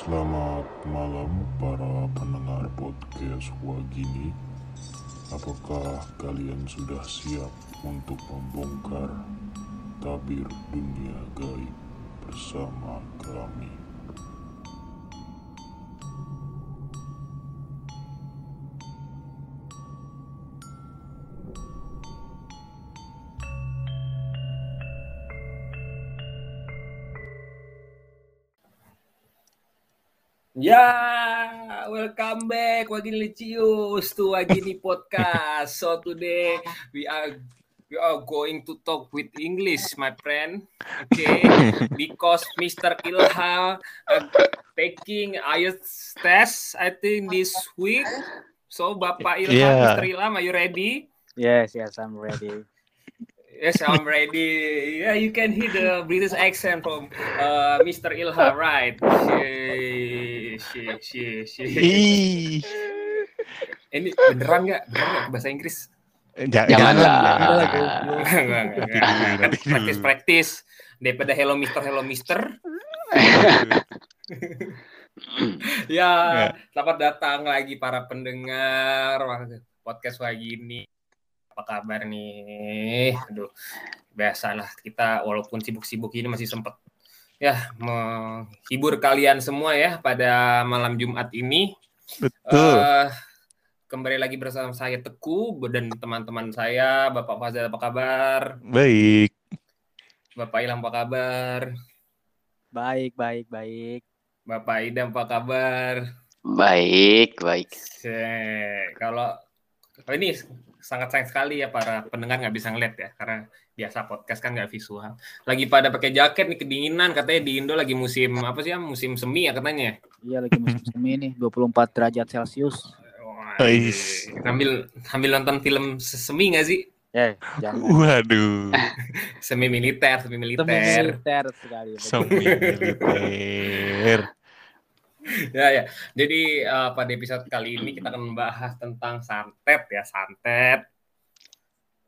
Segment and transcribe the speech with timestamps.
[0.00, 4.32] Selamat malam para pendengar podcast Wagini.
[5.28, 7.52] Apakah kalian sudah siap
[7.84, 9.12] untuk membongkar
[10.00, 11.76] tabir dunia gaib
[12.24, 13.79] bersama kami?
[30.60, 30.84] Ya,
[31.88, 35.72] welcome back Wagini Licius to Wagini Podcast.
[35.72, 36.60] So today
[36.92, 37.40] we are
[37.88, 40.68] we are going to talk with English, my friend.
[41.08, 41.48] Okay,
[41.96, 42.92] because Mr.
[43.08, 44.20] Ilham uh,
[44.76, 48.04] taking IELTS test, I think this week.
[48.68, 49.96] So Bapak Ilham, Yeah.
[49.96, 50.12] Mr.
[50.12, 51.08] Ilham, are you ready?
[51.40, 52.68] Yes, yes, I'm ready.
[53.60, 54.48] Yes, I'm ready.
[55.04, 58.08] Yeah, you can hear the British accent from uh, Mr.
[58.08, 58.96] Ilham, right?
[63.90, 64.82] Ini beneran nggak?
[64.88, 65.76] Beneran nggak bahasa Inggris?
[66.40, 67.12] ja- Jangan jangan lah.
[67.20, 67.36] lah.
[67.36, 69.38] Enggak, enggak, enggak, enggak.
[69.44, 69.68] Nanti dulu.
[69.76, 70.48] Praktis, praktis.
[70.96, 72.38] Daripada hello mister, hello mister.
[75.90, 76.46] Ya, Ya.
[76.72, 79.20] selamat datang lagi para pendengar
[79.84, 80.80] podcast lagi ini.
[81.60, 83.12] Apa kabar nih?
[83.28, 83.52] Aduh,
[84.16, 86.80] biasalah kita walaupun sibuk-sibuk ini masih sempat
[87.36, 91.76] ya menghibur kalian semua ya pada malam Jumat ini.
[92.16, 92.80] Betul.
[92.80, 93.12] Eh,
[93.92, 98.56] kembali lagi bersama saya Teku dan teman-teman saya Bapak Fazal apa kabar?
[98.64, 99.36] Baik.
[100.32, 101.60] Bapak Ilham apa kabar?
[102.72, 104.00] Baik, baik, baik.
[104.48, 106.08] Bapak Idam apa kabar?
[106.40, 107.68] Baik, baik.
[108.96, 109.36] Kalau
[110.08, 110.32] ini
[110.80, 114.68] sangat sayang sekali ya para pendengar nggak bisa ngeliat ya karena biasa podcast kan nggak
[114.68, 115.16] visual.
[115.48, 119.16] Lagi pada pakai jaket nih kedinginan katanya di Indo lagi musim apa sih ya musim
[119.16, 120.00] semi ya katanya.
[120.20, 122.92] Iya lagi musim semi nih, 24 derajat Celcius.
[123.24, 123.56] Wah.
[124.44, 126.80] Sambil sambil nonton film semi nggak sih?
[127.10, 127.82] Eh, jangan.
[127.90, 128.70] Waduh.
[129.42, 130.62] Semi militer, semi Semi militer.
[130.62, 131.98] militer sekali.
[131.98, 134.30] Semi militer.
[135.56, 135.82] Ya ya.
[136.16, 140.86] Jadi eh, pada episode kali ini kita akan membahas tentang santet ya santet.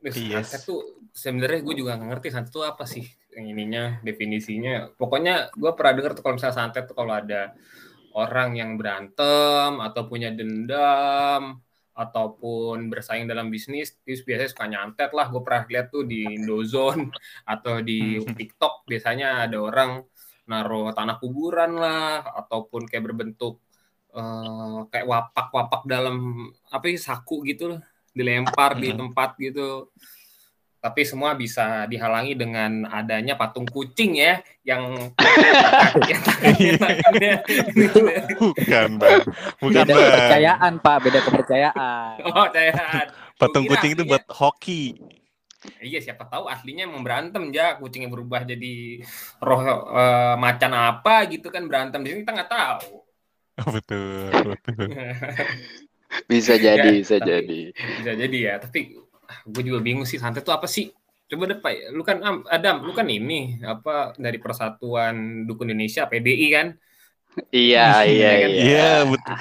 [0.03, 0.51] Yes.
[0.51, 0.81] Santet tuh
[1.15, 4.93] sebenarnya gue juga nggak ngerti santet tuh apa sih yang ininya definisinya.
[4.93, 7.55] Pokoknya gue pernah dengar tuh kalau misalnya santet tuh kalau ada
[8.13, 11.57] orang yang berantem atau punya dendam
[11.93, 15.29] ataupun bersaing dalam bisnis, itu biasanya suka nyantet lah.
[15.29, 17.13] Gue pernah lihat tuh di Indozone
[17.45, 20.01] atau di TikTok biasanya ada orang
[20.43, 23.59] naruh tanah kuburan lah ataupun kayak berbentuk
[24.11, 27.81] eh, kayak wapak-wapak dalam apa sih saku gitu loh
[28.11, 29.89] dilempar di tempat gitu
[30.77, 34.83] tapi semua bisa dihalangi dengan adanya patung kucing ya yang
[38.35, 39.21] Bukan, Bang.
[39.63, 42.13] Bukan, Beda kepercayaan, Pak, beda kepercayaan.
[42.27, 42.71] oh saya
[43.39, 44.83] Patung kucing itu aslinya- buat hoki.
[45.83, 48.73] Iya siapa tahu aslinya emang berantem ya kucingnya berubah jadi
[49.43, 49.61] roh
[49.99, 52.87] eh, macan apa gitu kan berantem di sini kita nggak tahu.
[53.59, 54.89] Oh, betul, betul.
[56.31, 57.61] Bisa jadi, Ya, bisa tapi- jadi.
[57.97, 58.79] Bisa jadi ya, tapi
[59.49, 60.85] gue juga bingung sih santet itu apa sih?
[61.29, 66.05] Coba deh Pak, lu kan Am, Adam, lu kan ini apa dari Persatuan Dukun Indonesia
[66.05, 66.67] PDI kan?
[67.55, 67.79] Iya,
[68.11, 68.49] iya, kan?
[68.49, 68.63] iya.
[68.65, 69.35] Iya, betul.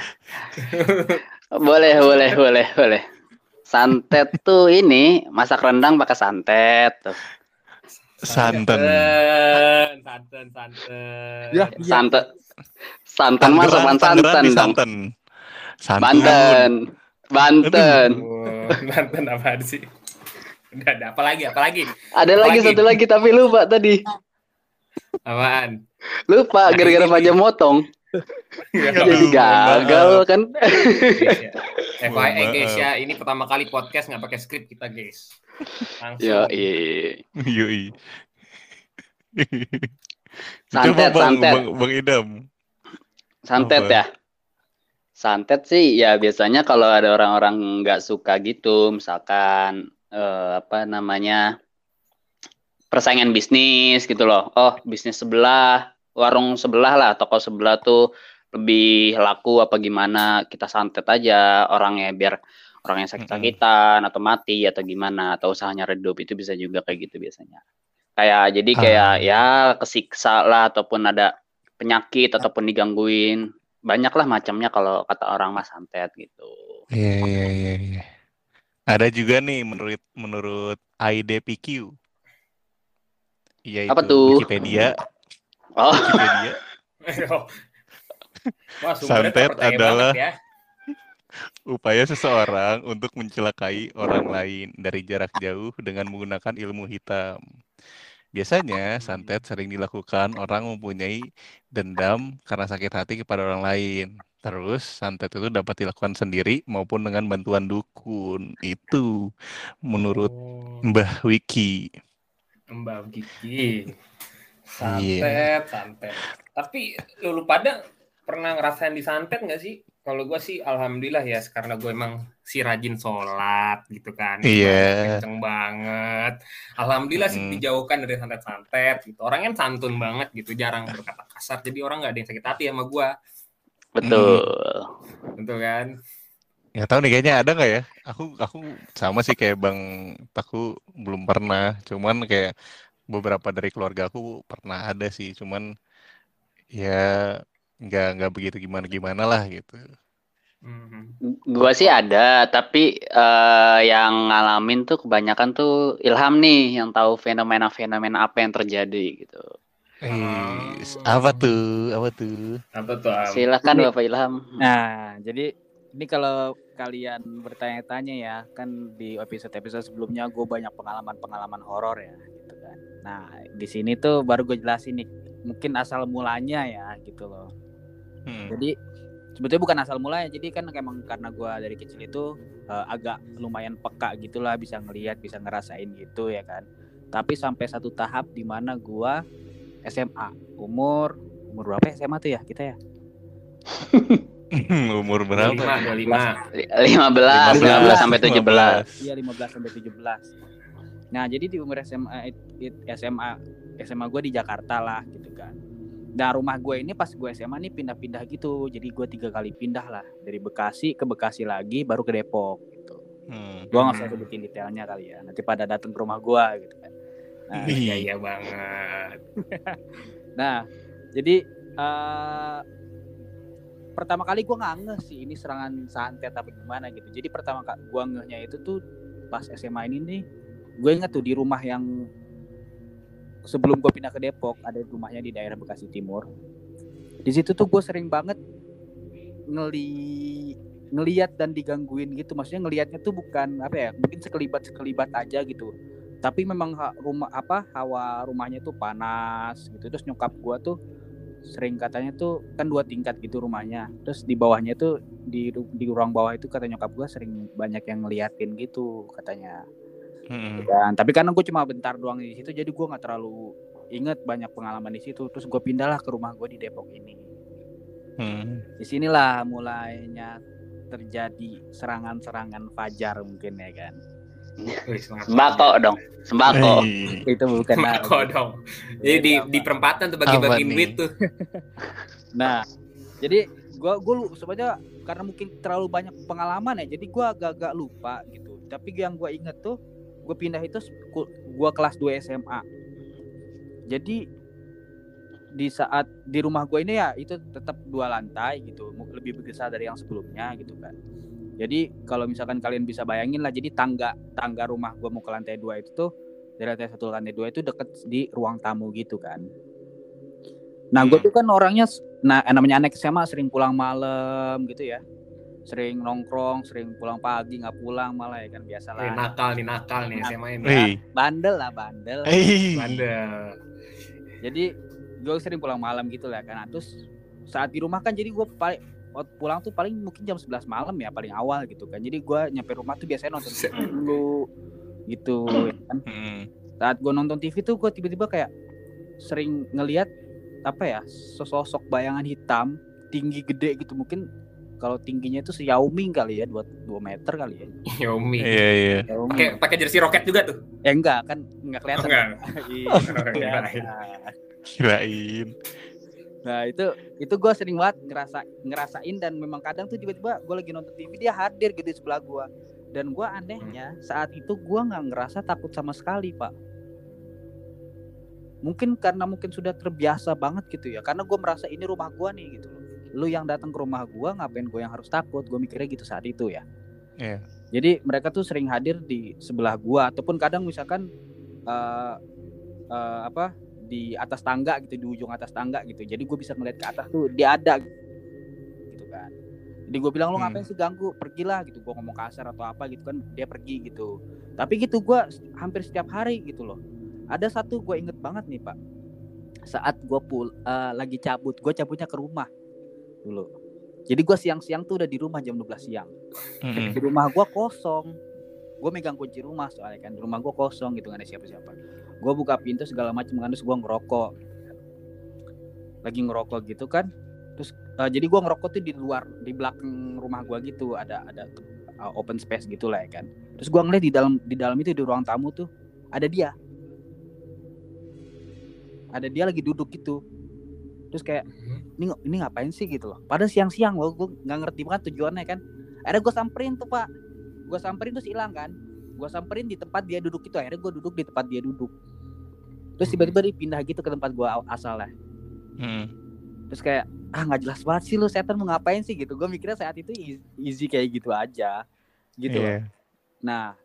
[1.53, 3.03] Boleh, boleh, boleh, boleh.
[3.73, 7.17] Santet tuh ini masak rendang pakai santet tuh.
[8.21, 8.77] Santen.
[10.05, 11.49] santen, santen.
[11.57, 12.37] Ya, Santet.
[13.09, 14.53] Santan mah sopan dong.
[14.53, 14.93] santen.
[15.81, 16.05] Santen.
[16.05, 16.71] Banten.
[17.33, 18.11] Banten.
[18.93, 19.81] Banten apa sih?
[20.77, 21.43] Udah ada apa lagi?
[21.49, 21.83] Apa lagi?
[22.13, 22.69] Ada lagi Lagi.
[22.77, 24.05] satu lagi tapi lupa tadi.
[25.25, 25.81] Apaan?
[26.29, 27.89] Lupa gara-gara pajak motong.
[28.73, 30.41] Jadi gagal kan.
[30.53, 31.53] Guys, ya.
[32.03, 35.33] FYI guys ya, ini pertama kali podcast nggak pakai skrip kita guys.
[36.03, 36.27] Langsung.
[36.27, 37.23] Yo, iya.
[37.33, 37.95] Yoi.
[40.69, 41.53] Santet, Coba, Bang, santet.
[41.53, 42.29] Bang, Bang Idam.
[43.43, 43.93] Santet Apa?
[43.93, 44.05] ya.
[45.13, 51.63] Santet sih ya biasanya kalau ada orang-orang nggak suka gitu, misalkan eh, apa namanya
[52.91, 54.51] persaingan bisnis gitu loh.
[54.53, 58.13] Oh bisnis sebelah, warung sebelah lah, toko sebelah tuh
[58.53, 60.45] lebih laku apa gimana?
[60.45, 62.37] Kita santet aja orangnya biar
[62.83, 67.63] orangnya sakit-sakitan atau mati atau gimana atau usahanya redup itu bisa juga kayak gitu biasanya.
[68.13, 69.23] Kayak jadi kayak Ah.
[69.23, 69.45] ya
[69.81, 71.39] kesiksa lah ataupun ada
[71.81, 73.49] penyakit ataupun digangguin
[73.83, 76.51] banyak lah macamnya kalau kata orang mas santet gitu.
[76.93, 78.03] Iya, iya, iya, iya.
[78.85, 81.91] Ada juga nih menurut menurut IDPQ.
[83.63, 84.43] Yaitu Apa tuh?
[84.43, 84.95] Wikipedia.
[85.73, 86.53] Oh, Wikipedia.
[88.83, 90.37] Wah, Santet adalah- ya.
[91.65, 97.41] Upaya seseorang untuk mencelakai orang lain dari jarak jauh dengan menggunakan ilmu hitam.
[98.33, 101.25] Biasanya, santet sering dilakukan orang mempunyai
[101.69, 104.07] dendam karena sakit hati kepada orang lain.
[104.43, 108.53] Terus, santet itu dapat dilakukan sendiri maupun dengan bantuan dukun.
[108.61, 109.33] Itu
[109.81, 111.89] menurut Oh, Mbah Wiki.
[112.73, 113.85] Mbak Gigi.
[114.81, 115.21] Iya.
[115.21, 116.15] Santet, santet.
[116.57, 117.85] Tapi lu, lu pada
[118.23, 119.85] pernah ngerasain disantet nggak sih?
[120.03, 124.43] Kalau gue sih alhamdulillah ya, karena gue emang si rajin sholat gitu kan.
[124.43, 125.19] Iya.
[125.23, 126.43] Kenceng banget.
[126.75, 127.51] Alhamdulillah sih Mm.
[127.55, 129.23] dijauhkan dari santet-santet gitu.
[129.23, 131.63] Orangnya santun banget gitu, jarang berkata kasar.
[131.63, 133.09] Jadi orang nggak ada yang sakit hati sama gue.
[133.95, 134.43] Betul.
[135.39, 135.87] Tentu kan.
[136.73, 137.83] Nggak tahu nih kayaknya ada nggak ya?
[138.09, 138.59] Aku aku
[138.97, 139.79] sama sih kayak Bang
[140.35, 141.79] Taku belum pernah.
[141.87, 142.59] Cuman kayak
[143.13, 145.37] beberapa dari keluarga aku pernah ada sih.
[145.37, 145.77] Cuman
[146.73, 147.37] ya
[147.77, 149.77] nggak nggak begitu gimana gimana lah gitu.
[150.63, 151.19] Mhm.
[151.51, 158.23] Gua sih ada, tapi eh, yang ngalamin tuh kebanyakan tuh Ilham nih yang tahu fenomena-fenomena
[158.25, 159.43] apa yang terjadi gitu.
[160.03, 161.91] Eh, apa tuh?
[161.95, 162.59] Apa tuh?
[162.75, 163.11] Apa tuh?
[163.11, 163.31] Am?
[163.35, 164.33] Silakan Ini- Bapak Ilham.
[164.59, 165.55] Nah, jadi
[165.95, 172.15] ini kalau kalian bertanya-tanya ya, kan di episode-episode sebelumnya gue banyak pengalaman-pengalaman horor ya.
[173.03, 175.09] Nah, di sini tuh baru gue jelasin nih,
[175.43, 177.51] mungkin asal mulanya ya, gitu loh.
[178.23, 178.47] Hmm.
[178.55, 178.79] Jadi
[179.35, 182.25] sebetulnya bukan asal mulanya, jadi kan emang karena gue dari kecil itu
[182.71, 186.63] eh, agak lumayan peka gitulah, bisa ngelihat, bisa ngerasain gitu ya kan.
[187.13, 189.13] Tapi sampai satu tahap di mana gue
[189.85, 191.19] SMA, umur
[191.53, 192.77] umur berapa ya SMA tuh ya kita ya?
[195.01, 195.57] Umur berapa?
[195.57, 196.61] 25, 25.
[196.77, 199.09] 15, 15 sampai 17.
[199.09, 200.52] Iya 15 sampai 17.
[201.13, 202.33] Nah, jadi di umur SMA
[202.97, 203.31] SMA
[203.85, 205.53] SMA gue di Jakarta lah gitu kan.
[206.13, 208.69] Nah, rumah gue ini pas gue SMA nih pindah-pindah gitu.
[208.73, 212.97] Jadi gue tiga kali pindah lah dari Bekasi ke Bekasi lagi baru ke Depok gitu.
[213.29, 213.69] Hmm.
[213.69, 215.21] Gue nggak usah sebutin detailnya kali ya.
[215.21, 216.93] Nanti pada datang ke rumah gue gitu kan.
[217.53, 219.19] Nah, Iya, iya banget.
[220.33, 220.65] Nah,
[221.13, 221.45] jadi
[221.77, 222.61] eh
[223.93, 227.09] pertama kali gue nggak ngeh sih ini serangan santet apa gimana gitu.
[227.13, 228.81] Jadi pertama kali gue ngehnya itu tuh
[229.29, 230.21] pas SMA ini nih,
[230.79, 232.09] gue inget tuh di rumah yang
[233.43, 236.31] sebelum gue pindah ke Depok ada rumahnya di daerah Bekasi Timur.
[237.23, 238.39] Di situ tuh gue sering banget
[239.47, 240.55] ngeli
[240.93, 242.33] ngeliat dan digangguin gitu.
[242.39, 245.75] Maksudnya ngelihatnya tuh bukan apa ya, mungkin sekelibat sekelibat aja gitu
[246.23, 250.79] tapi memang ha- rumah apa hawa rumahnya tuh panas gitu terus nyokap gua tuh
[251.43, 256.15] sering katanya tuh kan dua tingkat gitu rumahnya terus di bawahnya tuh di di ruang
[256.15, 259.67] bawah itu kata nyokap gua sering banyak yang ngeliatin gitu katanya
[260.23, 260.63] Hmm.
[260.63, 263.53] dan tapi karena gue cuma bentar doang di situ jadi gua nggak terlalu
[263.89, 267.15] inget banyak pengalaman di situ terus gue pindahlah ke rumah gue di Depok ini
[268.13, 268.61] Hmm.
[268.77, 270.37] di sinilah mulainya
[270.87, 273.95] terjadi serangan-serangan fajar mungkin ya kan
[275.01, 275.25] semangat.
[275.25, 276.75] Sembako dong, sembako.
[276.85, 277.25] Hei.
[277.25, 278.49] itu bukan Sembako dong.
[279.01, 280.77] Jadi di, di perempatan tuh bagi-bagi Apa nih?
[280.77, 281.11] duit tuh.
[282.33, 282.61] Nah,
[283.17, 288.21] jadi gua gua lu sebenarnya karena mungkin terlalu banyak pengalaman ya, jadi gua agak-agak lupa
[288.29, 288.61] gitu.
[288.69, 289.77] Tapi yang gua inget tuh,
[290.25, 290.79] gua pindah itu
[291.55, 292.61] gua kelas 2 SMA.
[293.91, 294.17] Jadi
[295.53, 299.85] di saat di rumah gua ini ya itu tetap dua lantai gitu, lebih besar dari
[299.91, 300.95] yang sebelumnya gitu kan.
[301.61, 305.61] Jadi kalau misalkan kalian bisa bayangin lah, jadi tangga tangga rumah gua mau ke lantai
[305.61, 306.11] dua itu tuh
[306.57, 309.43] dari lantai satu ke lantai dua itu deket di ruang tamu gitu kan.
[310.93, 311.25] Nah, gue Hmm.
[311.25, 311.89] tuh kan orangnya,
[312.21, 315.01] nah namanya anak SMA sering pulang malam gitu ya,
[315.63, 319.15] sering nongkrong, sering pulang pagi nggak pulang malah ya kan biasa Nih, lah.
[319.15, 320.67] nakal nih, nakal nih SMA ini.
[320.67, 320.91] Hei.
[321.15, 322.21] Bandel lah bandel.
[322.27, 322.75] Hei.
[322.75, 323.31] Bandel.
[324.43, 324.65] Jadi
[325.23, 326.63] gue sering pulang malam gitu lah kan.
[326.63, 327.07] Nah, Terus
[327.47, 330.97] saat di rumah kan jadi gue paling waktu pulang tuh paling mungkin jam 11 malam
[330.99, 332.03] ya paling awal gitu kan.
[332.03, 334.51] Jadi gue nyampe rumah tuh biasanya nonton TV dulu
[335.07, 335.99] gitu ya kan.
[336.03, 336.41] Hmm.
[336.83, 338.51] Saat gue nonton TV tuh gue tiba-tiba kayak
[339.23, 340.11] sering ngelihat
[340.67, 341.01] apa ya
[341.39, 342.79] sosok bayangan hitam
[343.15, 344.31] tinggi gede gitu mungkin
[344.83, 347.69] kalau tingginya itu Xiaomi kali ya 2, 2 meter kali ya.
[348.11, 348.43] Yomi.
[348.43, 348.99] Iya iya.
[349.07, 349.31] Xiaomi.
[349.31, 350.59] Pakai pakai jersey roket juga tuh.
[350.83, 352.09] Eh enggak kan enggak Oh, kelihatan.
[352.11, 352.27] enggak.
[352.75, 352.91] Iya.
[353.39, 353.85] Kirain.
[354.67, 355.49] Kirain.
[356.43, 356.87] Nah itu
[357.23, 361.15] itu gue sering banget ngerasa ngerasain dan memang kadang tuh tiba-tiba gue lagi nonton TV
[361.15, 362.45] dia hadir gitu di sebelah gue
[362.91, 366.51] dan gue anehnya saat itu gue nggak ngerasa takut sama sekali pak
[368.59, 372.47] mungkin karena mungkin sudah terbiasa banget gitu ya karena gue merasa ini rumah gue nih
[372.59, 372.82] gitu loh
[373.13, 376.25] lu yang datang ke rumah gue ngapain gue yang harus takut gue mikirnya gitu saat
[376.25, 376.65] itu ya
[377.21, 377.45] Iya.
[377.69, 381.13] jadi mereka tuh sering hadir di sebelah gua ataupun kadang misalkan
[381.69, 382.15] eh
[382.89, 383.53] eh, apa
[383.85, 387.07] di atas tangga gitu di ujung atas tangga gitu jadi gue bisa ngeliat ke atas
[387.13, 387.77] tuh dia ada
[389.83, 390.49] Jadi gue bilang lo Hmm.
[390.49, 391.85] ngapain sih ganggu, pergilah gitu.
[391.85, 394.25] Gue ngomong kasar atau apa gitu kan, dia pergi gitu.
[394.57, 395.21] Tapi gitu gue
[395.61, 396.81] hampir setiap hari gitu loh.
[397.29, 398.73] Ada satu gue inget banget nih pak.
[399.69, 402.49] Saat gue pul eh, lagi cabut, gue cabutnya ke rumah
[403.23, 403.45] dulu.
[404.03, 406.11] Jadi gue siang-siang tuh udah di rumah jam 12 siang.
[406.63, 406.91] Mm-mm.
[406.91, 408.11] Di rumah gue kosong.
[408.83, 410.19] Gue megang kunci rumah soalnya kan.
[410.19, 411.71] Di rumah gue kosong gitu gak ada siapa-siapa.
[412.19, 414.31] Gue buka pintu segala macam kan terus gue ngerokok.
[416.03, 417.15] Lagi ngerokok gitu kan.
[417.55, 417.71] Terus
[418.03, 421.47] eh, jadi gue ngerokok tuh di luar di belakang rumah gue gitu ada ada
[421.87, 423.31] eh, open space gitu lah ya kan.
[423.55, 425.71] Terus gue ngeliat di dalam di dalam itu di ruang tamu tuh
[426.11, 426.51] ada dia.
[429.15, 430.27] Ada dia lagi duduk gitu.
[431.15, 431.47] Terus kayak
[431.99, 433.19] ini ini ngapain sih gitu loh.
[433.29, 435.59] Padahal siang-siang loh gue nggak ngerti banget tujuannya kan.
[436.03, 437.07] Akhirnya gue samperin tuh pak.
[437.69, 438.73] Gue samperin terus hilang kan.
[439.17, 440.57] Gue samperin di tempat dia duduk itu.
[440.57, 441.93] Akhirnya gue duduk di tempat dia duduk.
[442.97, 445.11] Terus tiba-tiba dia pindah gitu ke tempat gue asalnya.
[445.81, 446.07] Mm.
[446.73, 449.37] Terus kayak ah nggak jelas banget sih lu setan mau ngapain sih gitu.
[449.37, 450.13] Gue mikirnya saat itu
[450.57, 451.85] easy, kayak gitu aja.
[452.37, 452.69] Gitu loh.
[452.69, 452.89] Iya.
[453.45, 453.77] Nah,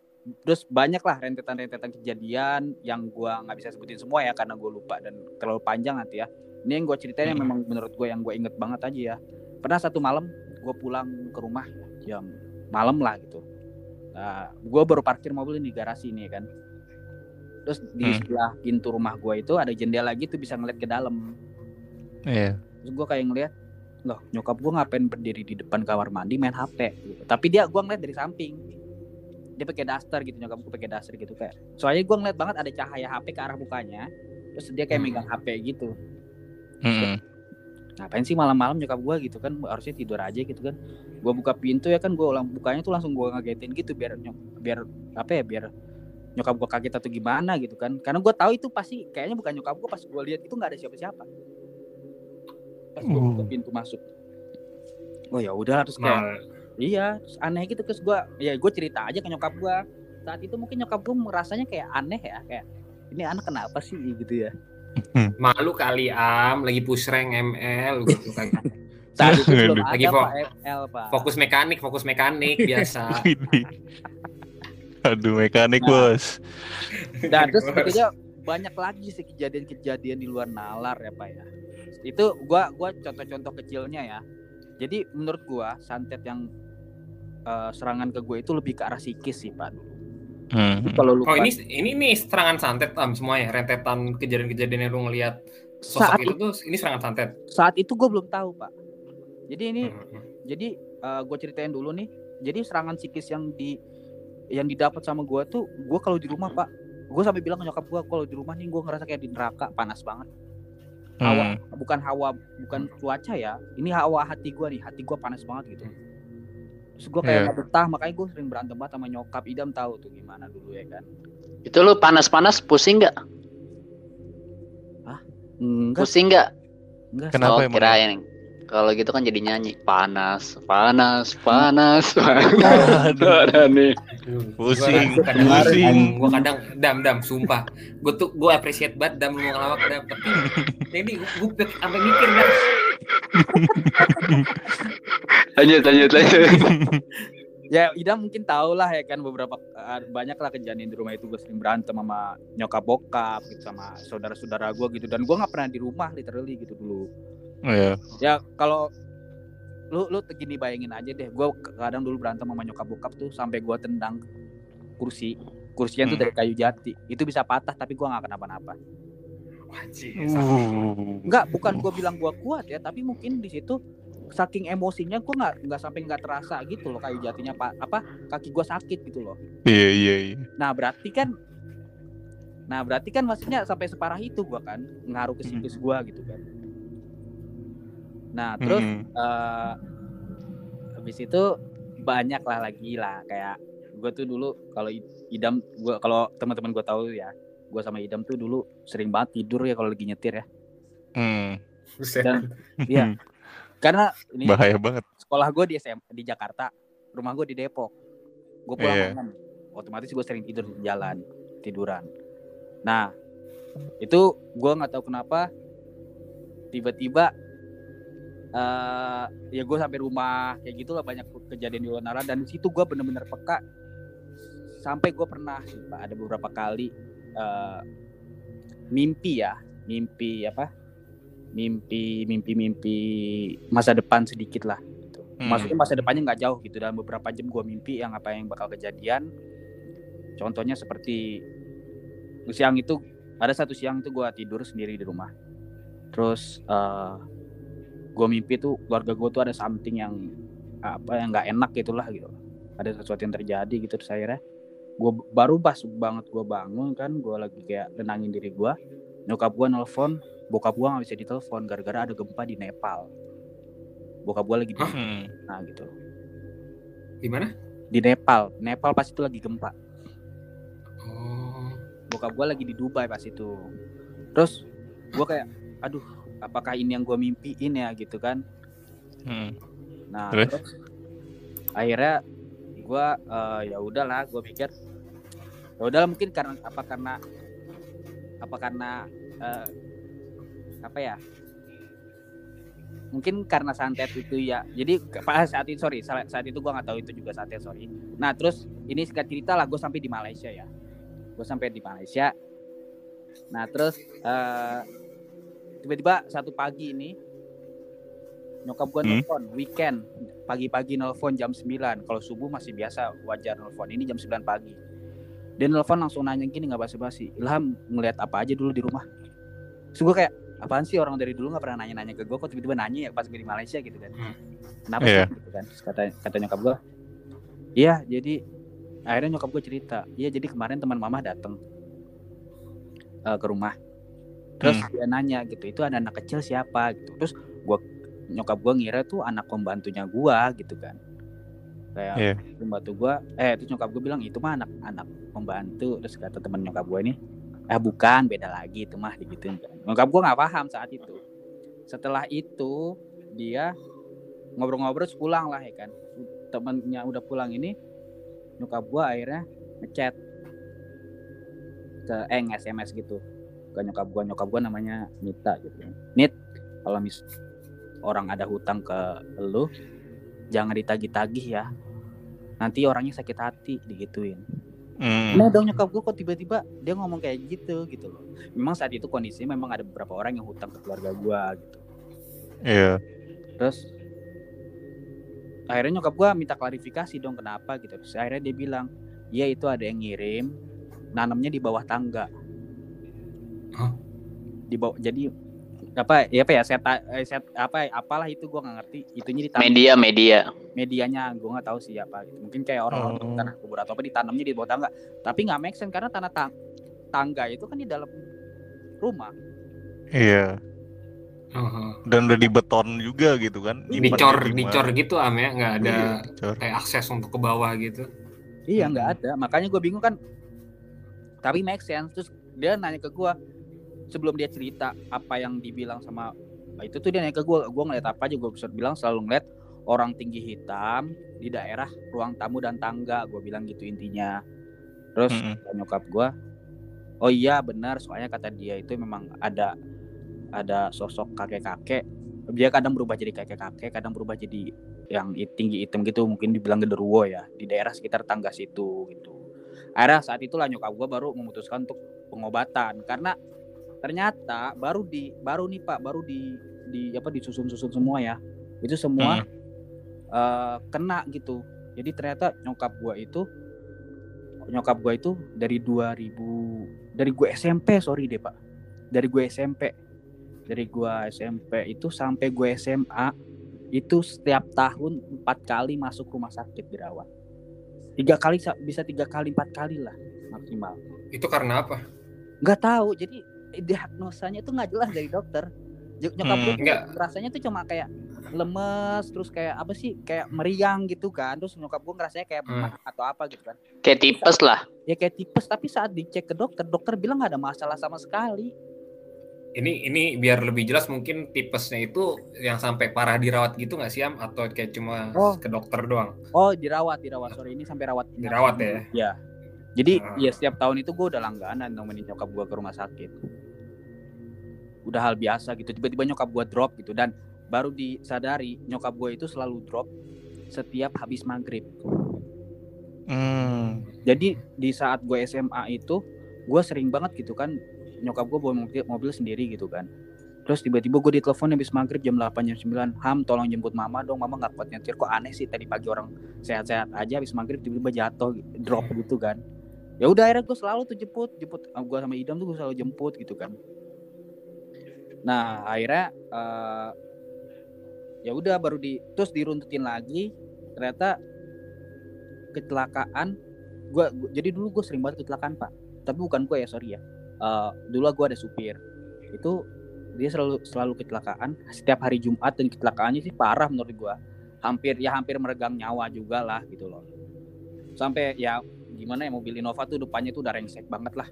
[0.44, 5.00] terus banyak lah rentetan-rentetan kejadian yang gua nggak bisa sebutin semua ya karena gue lupa
[5.00, 6.28] dan terlalu panjang nanti ya.
[6.68, 9.18] Ini yang gue ceritain yang memang menurut gue yang gue inget banget aja ya.
[9.64, 10.28] Pernah satu malam
[10.60, 11.64] gue pulang ke rumah
[12.04, 12.28] jam
[12.68, 13.40] malam lah gitu.
[14.12, 16.44] Nah, gue baru parkir mobil di garasi nih kan.
[17.64, 18.20] Terus di Hmm.
[18.20, 21.40] sebelah pintu rumah gue itu ada jendela gitu bisa ngeliat ke dalam.
[22.28, 22.60] Iya.
[22.84, 23.54] Terus gue kayak ngeliat,
[24.04, 27.24] loh nyokap gue ngapain berdiri di depan kamar mandi main HP gitu.
[27.24, 28.54] Tapi dia gue ngeliat dari samping.
[29.56, 31.56] Dia pakai daster gitu, nyokap gue pakai daster gitu kayak.
[31.80, 34.12] Soalnya gue ngeliat banget ada cahaya HP ke arah mukanya.
[34.52, 35.08] Terus dia kayak Hmm.
[35.08, 35.96] megang HP gitu.
[36.84, 37.16] Mm-mm.
[37.98, 40.78] Ngapain sih malam-malam nyokap gue gitu kan harusnya tidur aja gitu kan.
[41.18, 44.62] Gue buka pintu ya kan gue ulang bukanya tuh langsung gue ngagetin gitu biar nyok-
[44.62, 44.86] biar
[45.18, 45.64] apa ya biar
[46.38, 47.98] nyokap gue kaget atau gimana gitu kan.
[47.98, 50.78] Karena gue tahu itu pasti kayaknya bukan nyokap gue pas gue lihat itu nggak ada
[50.78, 51.24] siapa-siapa.
[52.94, 53.50] Pas gue buka Uh.
[53.50, 54.02] pintu masuk.
[55.34, 59.10] Oh ya udah terus kayak Mal, Iya, terus aneh gitu terus gua ya gue cerita
[59.10, 59.82] aja ke nyokap gua.
[60.22, 62.66] Saat itu mungkin nyokap gua merasanya kayak aneh ya, kayak
[63.10, 64.54] ini anak kenapa sih gitu ya.
[65.36, 68.48] Malu kali am lagi push rank ML gitu kan.
[69.18, 69.44] Aduh.
[69.82, 71.08] ada Lagi fo- FL, Pak.
[71.10, 73.10] Fokus mekanik, fokus mekanik biasa.
[75.08, 75.90] Aduh mekanik Nah.
[76.14, 76.38] bos.
[77.24, 78.08] Dan terus sebetulnya
[78.44, 81.46] banyak lagi sih kejadian-kejadian di luar nalar ya, Pak ya.
[82.04, 84.20] Itu gua gua contoh-contoh kecilnya ya.
[84.78, 86.46] Jadi menurut gua santet yang
[87.42, 89.72] eh, serangan ke gue itu lebih ke arah psikis sih, Pak.
[90.48, 90.96] Hmm.
[90.96, 95.44] Kalau lu Oh ini ini nih serangan santet am semuanya rentetan kejadian-kejadian yang lu ngeliat
[95.78, 97.30] sosok Saat itu tuh ini serangan santet.
[97.46, 98.72] saat itu gue belum tahu, Pak.
[99.48, 100.24] Jadi ini Hmm.
[100.44, 100.68] jadi
[101.24, 102.08] gue ceritain dulu nih
[102.40, 103.78] jadi serangan psikis yang di
[104.48, 106.68] yang didapat sama gue tuh gue kalau di rumah pak
[107.08, 109.70] gue sampai bilang ke nyokap gue kalau di rumah nih gue ngerasa kayak di neraka
[109.72, 110.28] panas banget
[111.18, 111.78] hawa Hmm.
[111.78, 112.30] bukan hawa
[112.62, 115.86] bukan cuaca ya ini hawa hati gue nih hati gue panas banget gitu
[116.98, 120.10] terus gue kayak nggak betah makanya gue sering berantem banget sama nyokap idam tahu tuh
[120.10, 121.04] gimana dulu ya kan
[121.62, 123.16] Itu lu panas-panas pusing nggak?
[125.58, 126.48] enggak Pusing nggak?
[127.14, 127.76] enggak Kenapa oh, emang?
[127.76, 128.22] kirain.
[128.68, 132.12] Kalau gitu kan jadi nyanyi panas, panas, panas.
[133.08, 133.48] Aduh.
[133.48, 133.96] Ada nih.
[134.60, 136.20] Pusing, pusing.
[136.20, 137.64] Gue kadang dam dam sumpah.
[138.04, 140.04] Gue tuh gue appreciate banget dam lu mau ngelawak dam.
[140.12, 140.28] Tapi
[140.92, 142.50] jadi gue sampai mikir dah.
[145.56, 146.50] Lanjut, lanjut, lanjut.
[147.68, 151.28] ya idam mungkin tahu lah ya kan beberapa eh, banyak lah kejadian di rumah itu
[151.28, 155.68] gue sering berantem sama nyokap bokap gitu sama saudara-saudara gue gitu dan gue nggak pernah
[155.68, 157.12] di rumah literally gitu dulu
[157.60, 157.94] Iya.
[158.20, 158.94] ya kalau
[159.88, 163.64] lu lu gini bayangin aja deh gue kadang dulu berantem sama nyokap bokap tuh sampai
[163.64, 164.20] gue tendang
[164.96, 165.40] kursi
[165.74, 166.24] kursinya tuh Hmm.
[166.28, 168.76] dari kayu jati itu bisa patah tapi gue nggak kenapa-napa
[169.68, 170.16] Wajib.
[170.32, 171.20] Uh.
[171.24, 173.80] nggak bukan gue bilang gue kuat ya tapi mungkin di situ
[174.28, 178.52] saking emosinya gue nggak nggak sampai nggak terasa gitu loh kayu jatinya pak apa kaki
[178.52, 180.36] gue sakit gitu loh Iya iya iya.
[180.56, 181.32] nah berarti kan
[182.68, 186.40] nah berarti kan maksudnya sampai separah itu gue kan ngaruh ke psikis gue gitu kan
[188.38, 189.10] nah terus Mm-mm.
[189.10, 189.72] eh
[190.94, 191.44] habis itu
[192.00, 193.58] banyak lah lagi lah kayak
[193.98, 194.94] gue tuh dulu kalau
[195.28, 197.34] idam gue kalau teman-teman gue tahu ya
[197.68, 200.46] gue sama idam tuh dulu sering banget tidur ya kalau lagi nyetir ya
[201.12, 201.58] Hmm.
[201.98, 202.54] Dan-
[202.86, 203.18] Iya.
[203.78, 205.02] karena ini Bahaya banget.
[205.18, 206.70] sekolah gue di SM di Jakarta
[207.10, 207.90] rumah gue di Depok
[208.64, 209.08] gue pulang Iya.
[209.12, 209.34] malam
[209.74, 211.18] otomatis gue sering tidur di jalan
[211.60, 212.06] tiduran
[212.80, 213.10] nah
[213.98, 214.20] itu
[214.54, 215.50] gue nggak tahu kenapa
[216.70, 217.34] tiba-tiba
[218.48, 222.24] eh ya gue sampai rumah kayak gitulah banyak kejadian di luar nalar.
[222.24, 223.60] Dan di situ gue bener-bener peka.
[224.80, 225.60] Sampai gue pernah
[225.98, 226.88] ada beberapa kali
[227.38, 227.80] eh
[228.88, 230.72] mimpi ya mimpi apa?
[231.52, 232.98] Mimpi mimpi mimpi
[233.72, 235.24] masa depan sedikit lah gitu.
[235.38, 235.54] Hmm.
[235.54, 236.80] maksudnya masa depannya nggak jauh gitu.
[236.80, 239.32] Dalam beberapa jam gue mimpi yang apa yang bakal kejadian.
[240.38, 241.42] Contohnya seperti
[242.54, 243.02] siang itu
[243.38, 245.30] ada satu siang itu gue tidur sendiri di rumah.
[246.14, 247.37] Terus uh,
[248.18, 250.14] gue mimpi tuh keluarga gue tuh ada something yang
[250.82, 252.26] apa yang nggak enak gitulah gitu
[252.76, 254.42] ada sesuatu yang terjadi gitu terus akhirnya
[254.98, 258.72] gue baru pas banget gue bangun kan gue lagi kayak tenangin diri gue
[259.26, 260.18] nyokap gue nelfon
[260.50, 263.06] bokap gue nggak bisa ditelepon gara-gara ada gempa di Nepal
[264.26, 264.82] bokap gue lagi di?
[264.82, 265.24] Hmm.
[265.46, 265.86] nah gitu
[267.18, 267.54] Di mana?
[267.88, 269.70] di Nepal Nepal pas itu lagi gempa
[270.98, 271.72] Oh.
[272.10, 273.48] bokap gue lagi di Dubai pas itu
[274.34, 274.66] terus
[275.08, 275.46] gue kayak
[275.80, 276.04] aduh
[276.42, 278.42] apakah ini yang gue mimpiin ya gitu kan.
[279.28, 279.52] Hmm.
[280.08, 280.56] nah Terus?
[280.56, 280.72] terus,
[281.76, 282.24] akhirnya
[282.80, 283.08] gue
[283.68, 284.72] ya udahlah gue pikir
[285.78, 287.14] ya udahlah mungkin karena apa karena
[288.40, 288.92] apa karena
[289.42, 289.68] eh,
[290.82, 291.16] apa ya?
[293.08, 296.88] Mungkin karena santet itu ya jadi pas saat itu sorry saat saat itu gue nggak
[296.88, 297.88] tahu itu juga santet sorry.
[298.18, 300.68] Nah terus ini singkat cerita lah gue sampai di Malaysia ya.
[301.36, 302.32] Gue sampai di Malaysia.
[303.54, 304.80] Nah terus eh,
[305.88, 307.16] tiba-tiba satu pagi ini
[308.60, 309.10] nyokap gue Hmm.
[309.16, 310.04] nelfon weekend.
[310.44, 313.88] Pagi-pagi nelfon jam 9 kalau subuh masih biasa wajar nelfon.
[313.88, 314.76] Ini jam 9 pagi.
[315.56, 317.32] Dia nelfon langsung nanya gini nggak basa-basi.
[317.34, 319.08] Ilham ngelihat apa aja dulu di rumah?
[319.90, 322.76] Terus gue kayak apaan sih orang dari dulu nggak pernah nanya-nanya ke gue kok tiba-tiba
[322.76, 323.80] nanya ya pas gue di Malaysia?
[323.80, 324.12] Gitu kan.
[324.12, 324.36] Hmm.
[324.84, 325.24] kenapa Iya.
[325.24, 325.64] sih gitu kan.
[325.64, 326.76] Terus kata kata nyokap gue
[327.74, 328.34] iya jadi
[329.02, 330.04] akhirnya nyokap gue cerita.
[330.14, 331.56] Iya jadi kemarin teman mama datang
[333.22, 333.76] eh, ke rumah
[334.58, 334.90] terus Hmm.
[334.90, 336.94] dia nanya gitu itu ada anak kecil siapa?
[336.94, 337.14] Gitu.
[337.18, 337.34] Terus
[337.64, 337.78] gua
[338.28, 340.98] nyokap gua ngira tuh anak pembantunya gua gitu kan.
[341.98, 342.34] Kayak Iya.
[342.58, 345.98] pembantu gua eh terus nyokap gua bilang itu mah anak anak pembantu.
[346.02, 347.14] Terus kata teman nyokap gua ini
[347.68, 349.76] eh bukan beda lagi itu mah kan.
[349.86, 351.14] Nyokap gua nggak paham saat itu.
[351.88, 352.98] Setelah itu
[353.38, 353.72] dia
[354.58, 355.90] ngobrol-ngobrol pulang lah ya kan.
[356.50, 357.78] Temennya udah pulang ini
[358.58, 359.46] nyokap gua akhirnya
[359.86, 360.14] ngechat
[362.08, 363.20] ke eh SMS gitu
[363.74, 365.76] ke nyokap gua nyokap gua namanya Nita gitu
[366.16, 366.34] Nit
[366.84, 367.24] kalau mis
[368.06, 369.00] orang ada hutang ke
[369.42, 369.68] lu
[370.48, 371.66] jangan ditagih-tagih ya
[372.58, 374.40] nanti orangnya sakit hati digituin
[374.98, 375.38] Hmm.
[375.38, 378.26] Nah dong nyokap gue kok tiba-tiba dia ngomong kayak gitu gitu loh.
[378.58, 381.80] Memang saat itu kondisinya memang ada beberapa orang yang hutang ke keluarga gue gitu.
[382.66, 382.94] Iya.
[383.62, 383.78] Terus
[385.70, 387.94] akhirnya nyokap gue minta klarifikasi dong kenapa gitu.
[387.94, 388.90] Terus akhirnya dia bilang,
[389.30, 390.50] iya itu ada yang ngirim,
[391.14, 392.26] nanamnya di bawah tangga.
[394.66, 395.32] Di bawah jadi
[395.94, 399.64] apa ya apa ya set, eh, set apa apalah itu gue nggak ngerti itunya ditanam
[399.64, 400.40] Media, media.
[400.72, 403.34] medianya gue nggak tahu siapa gitu mungkin kayak orang-orang Oh.
[403.34, 406.54] tanah kubur atau apa ditanamnya di bawah tangga tapi nggak make sense karena tanah tang-
[407.08, 408.06] tangga itu kan di dalam
[408.98, 409.34] rumah
[410.08, 410.62] Iya.
[411.50, 411.98] Oh.
[412.04, 413.84] Dan udah dibeton juga gitu kan.
[413.88, 418.06] Dicor, di dicor gitu am ya, nggak ada Iya, kayak akses untuk ke bawah gitu.
[418.64, 418.94] Iya Hmm.
[418.94, 420.16] nggak ada, makanya gue bingung kan.
[421.40, 422.12] Tapi make sense.
[422.14, 423.32] Terus dia nanya ke gue
[424.08, 426.32] sebelum dia cerita apa yang dibilang sama
[426.78, 429.20] nah, itu tuh dia nanya ke gue, gue ngeliat apa aja gue bisa bilang selalu
[429.28, 429.46] ngeliat
[429.88, 434.44] orang tinggi hitam di daerah ruang tamu dan tangga, gue bilang gitu intinya.
[435.16, 435.56] Terus Mm-mm.
[435.64, 436.28] kata nyokap gue,
[437.24, 439.74] oh iya benar, soalnya kata dia itu memang ada
[440.52, 442.04] ada sosok kakek-kakek.
[442.52, 444.72] Dia kadang berubah jadi kakek-kakek, kadang berubah jadi
[445.08, 449.34] yang tinggi hitam gitu, mungkin dibilang genderuwo ya di daerah sekitar tangga situ gitu.
[449.96, 451.98] Akhirnya saat itulah nyokap gue baru memutuskan untuk
[452.30, 453.34] pengobatan karena
[454.08, 456.56] ternyata baru di baru nih pak baru di
[456.88, 458.40] di apa disusun-susun semua ya.
[458.80, 459.44] Itu semua
[460.32, 461.60] eh, kena gitu.
[462.00, 463.44] Jadi ternyata nyokap gua itu
[464.72, 468.56] nyokap gua itu dari 2000 dari gue SMP sorry deh pak.
[469.12, 469.92] Dari gue SMP
[470.64, 473.28] dari gua SMP itu sampai gue SMA
[473.92, 477.28] itu setiap tahun empat kali masuk rumah sakit dirawat.
[478.20, 480.16] Tiga kali sa- bisa tiga kali empat kali lah
[480.52, 480.96] maksimal.
[481.32, 482.04] Itu karena apa?
[482.62, 483.10] nggak tahu.
[483.16, 485.70] Jadi diagnosanya tuh nggak jelas dari dokter
[486.18, 488.10] nyokap Hmm, gue rasanya tuh cuma kayak
[488.48, 492.90] lemes terus kayak apa sih kayak meriang gitu kan terus nyokap gue ngerasanya kayak Hmm.
[493.02, 494.80] atau apa gitu kan Kayak tipes lah.
[495.04, 498.74] ya kayak tipes tapi saat dicek ke dokter dokter bilang nggak ada masalah sama sekali
[499.70, 504.26] Ini ini biar lebih jelas mungkin tipesnya itu yang sampai parah dirawat gitu nggak sih
[504.26, 505.54] am atau kayak cuma Oh.
[505.54, 506.34] ke dokter doang?
[506.50, 508.42] oh dirawat dirawat sorry ini sampai rawat inap.
[508.42, 508.90] Dirawat ya?
[509.14, 509.30] ya
[509.98, 510.38] jadi Ah.
[510.38, 513.32] ya setiap tahun itu gue udah langganan nemenin nyokap gue ke rumah sakit.
[515.10, 517.18] Udah hal biasa gitu tiba-tiba nyokap gue drop gitu.
[517.18, 517.34] Dan
[517.74, 520.06] baru disadari nyokap gue itu selalu drop
[520.70, 521.82] setiap habis maghrib.
[523.28, 524.08] Hmm.
[524.24, 526.24] jadi di saat gue SMA itu
[526.64, 527.76] gue sering banget gitu kan
[528.24, 530.08] nyokap gue bawa mobil, mobil sendiri gitu kan.
[530.64, 534.40] Terus tiba-tiba gue ditelepon habis maghrib jam 8 jam 9 ham tolong jemput mama dong
[534.40, 535.20] mama nggak kuat nyetir.
[535.20, 536.32] Kok aneh sih tadi pagi orang
[536.64, 539.60] sehat-sehat aja habis maghrib tiba-tiba jatuh drop gitu kan
[540.18, 543.34] ya udah akhirnya gue selalu tuh jemput jemput gue sama idam tuh gue selalu jemput
[543.38, 543.72] gitu kan.
[545.46, 547.10] Nah akhirnya eh,
[548.46, 550.54] ya udah baru di terus diruntutin lagi
[550.94, 551.38] ternyata
[552.76, 553.58] kecelakaan
[554.14, 555.92] gua- jadi dulu gue sering banget kecelakaan pak.
[556.28, 557.22] Tapi bukan gue ya sorry ya.
[557.62, 558.96] Eh, dulu gue ada supir.
[559.54, 559.84] Itu
[560.38, 561.76] dia selalu selalu kecelakaan.
[561.92, 564.36] Setiap hari Jumat dan kecelakaannya sih parah menurut gue
[564.84, 567.26] hampir ya hampir meregang nyawa juga lah gitu loh.
[568.18, 568.82] Sampai ya
[569.18, 571.50] gimana ya mobil Innova tuh depannya tuh udah rengsek banget lah.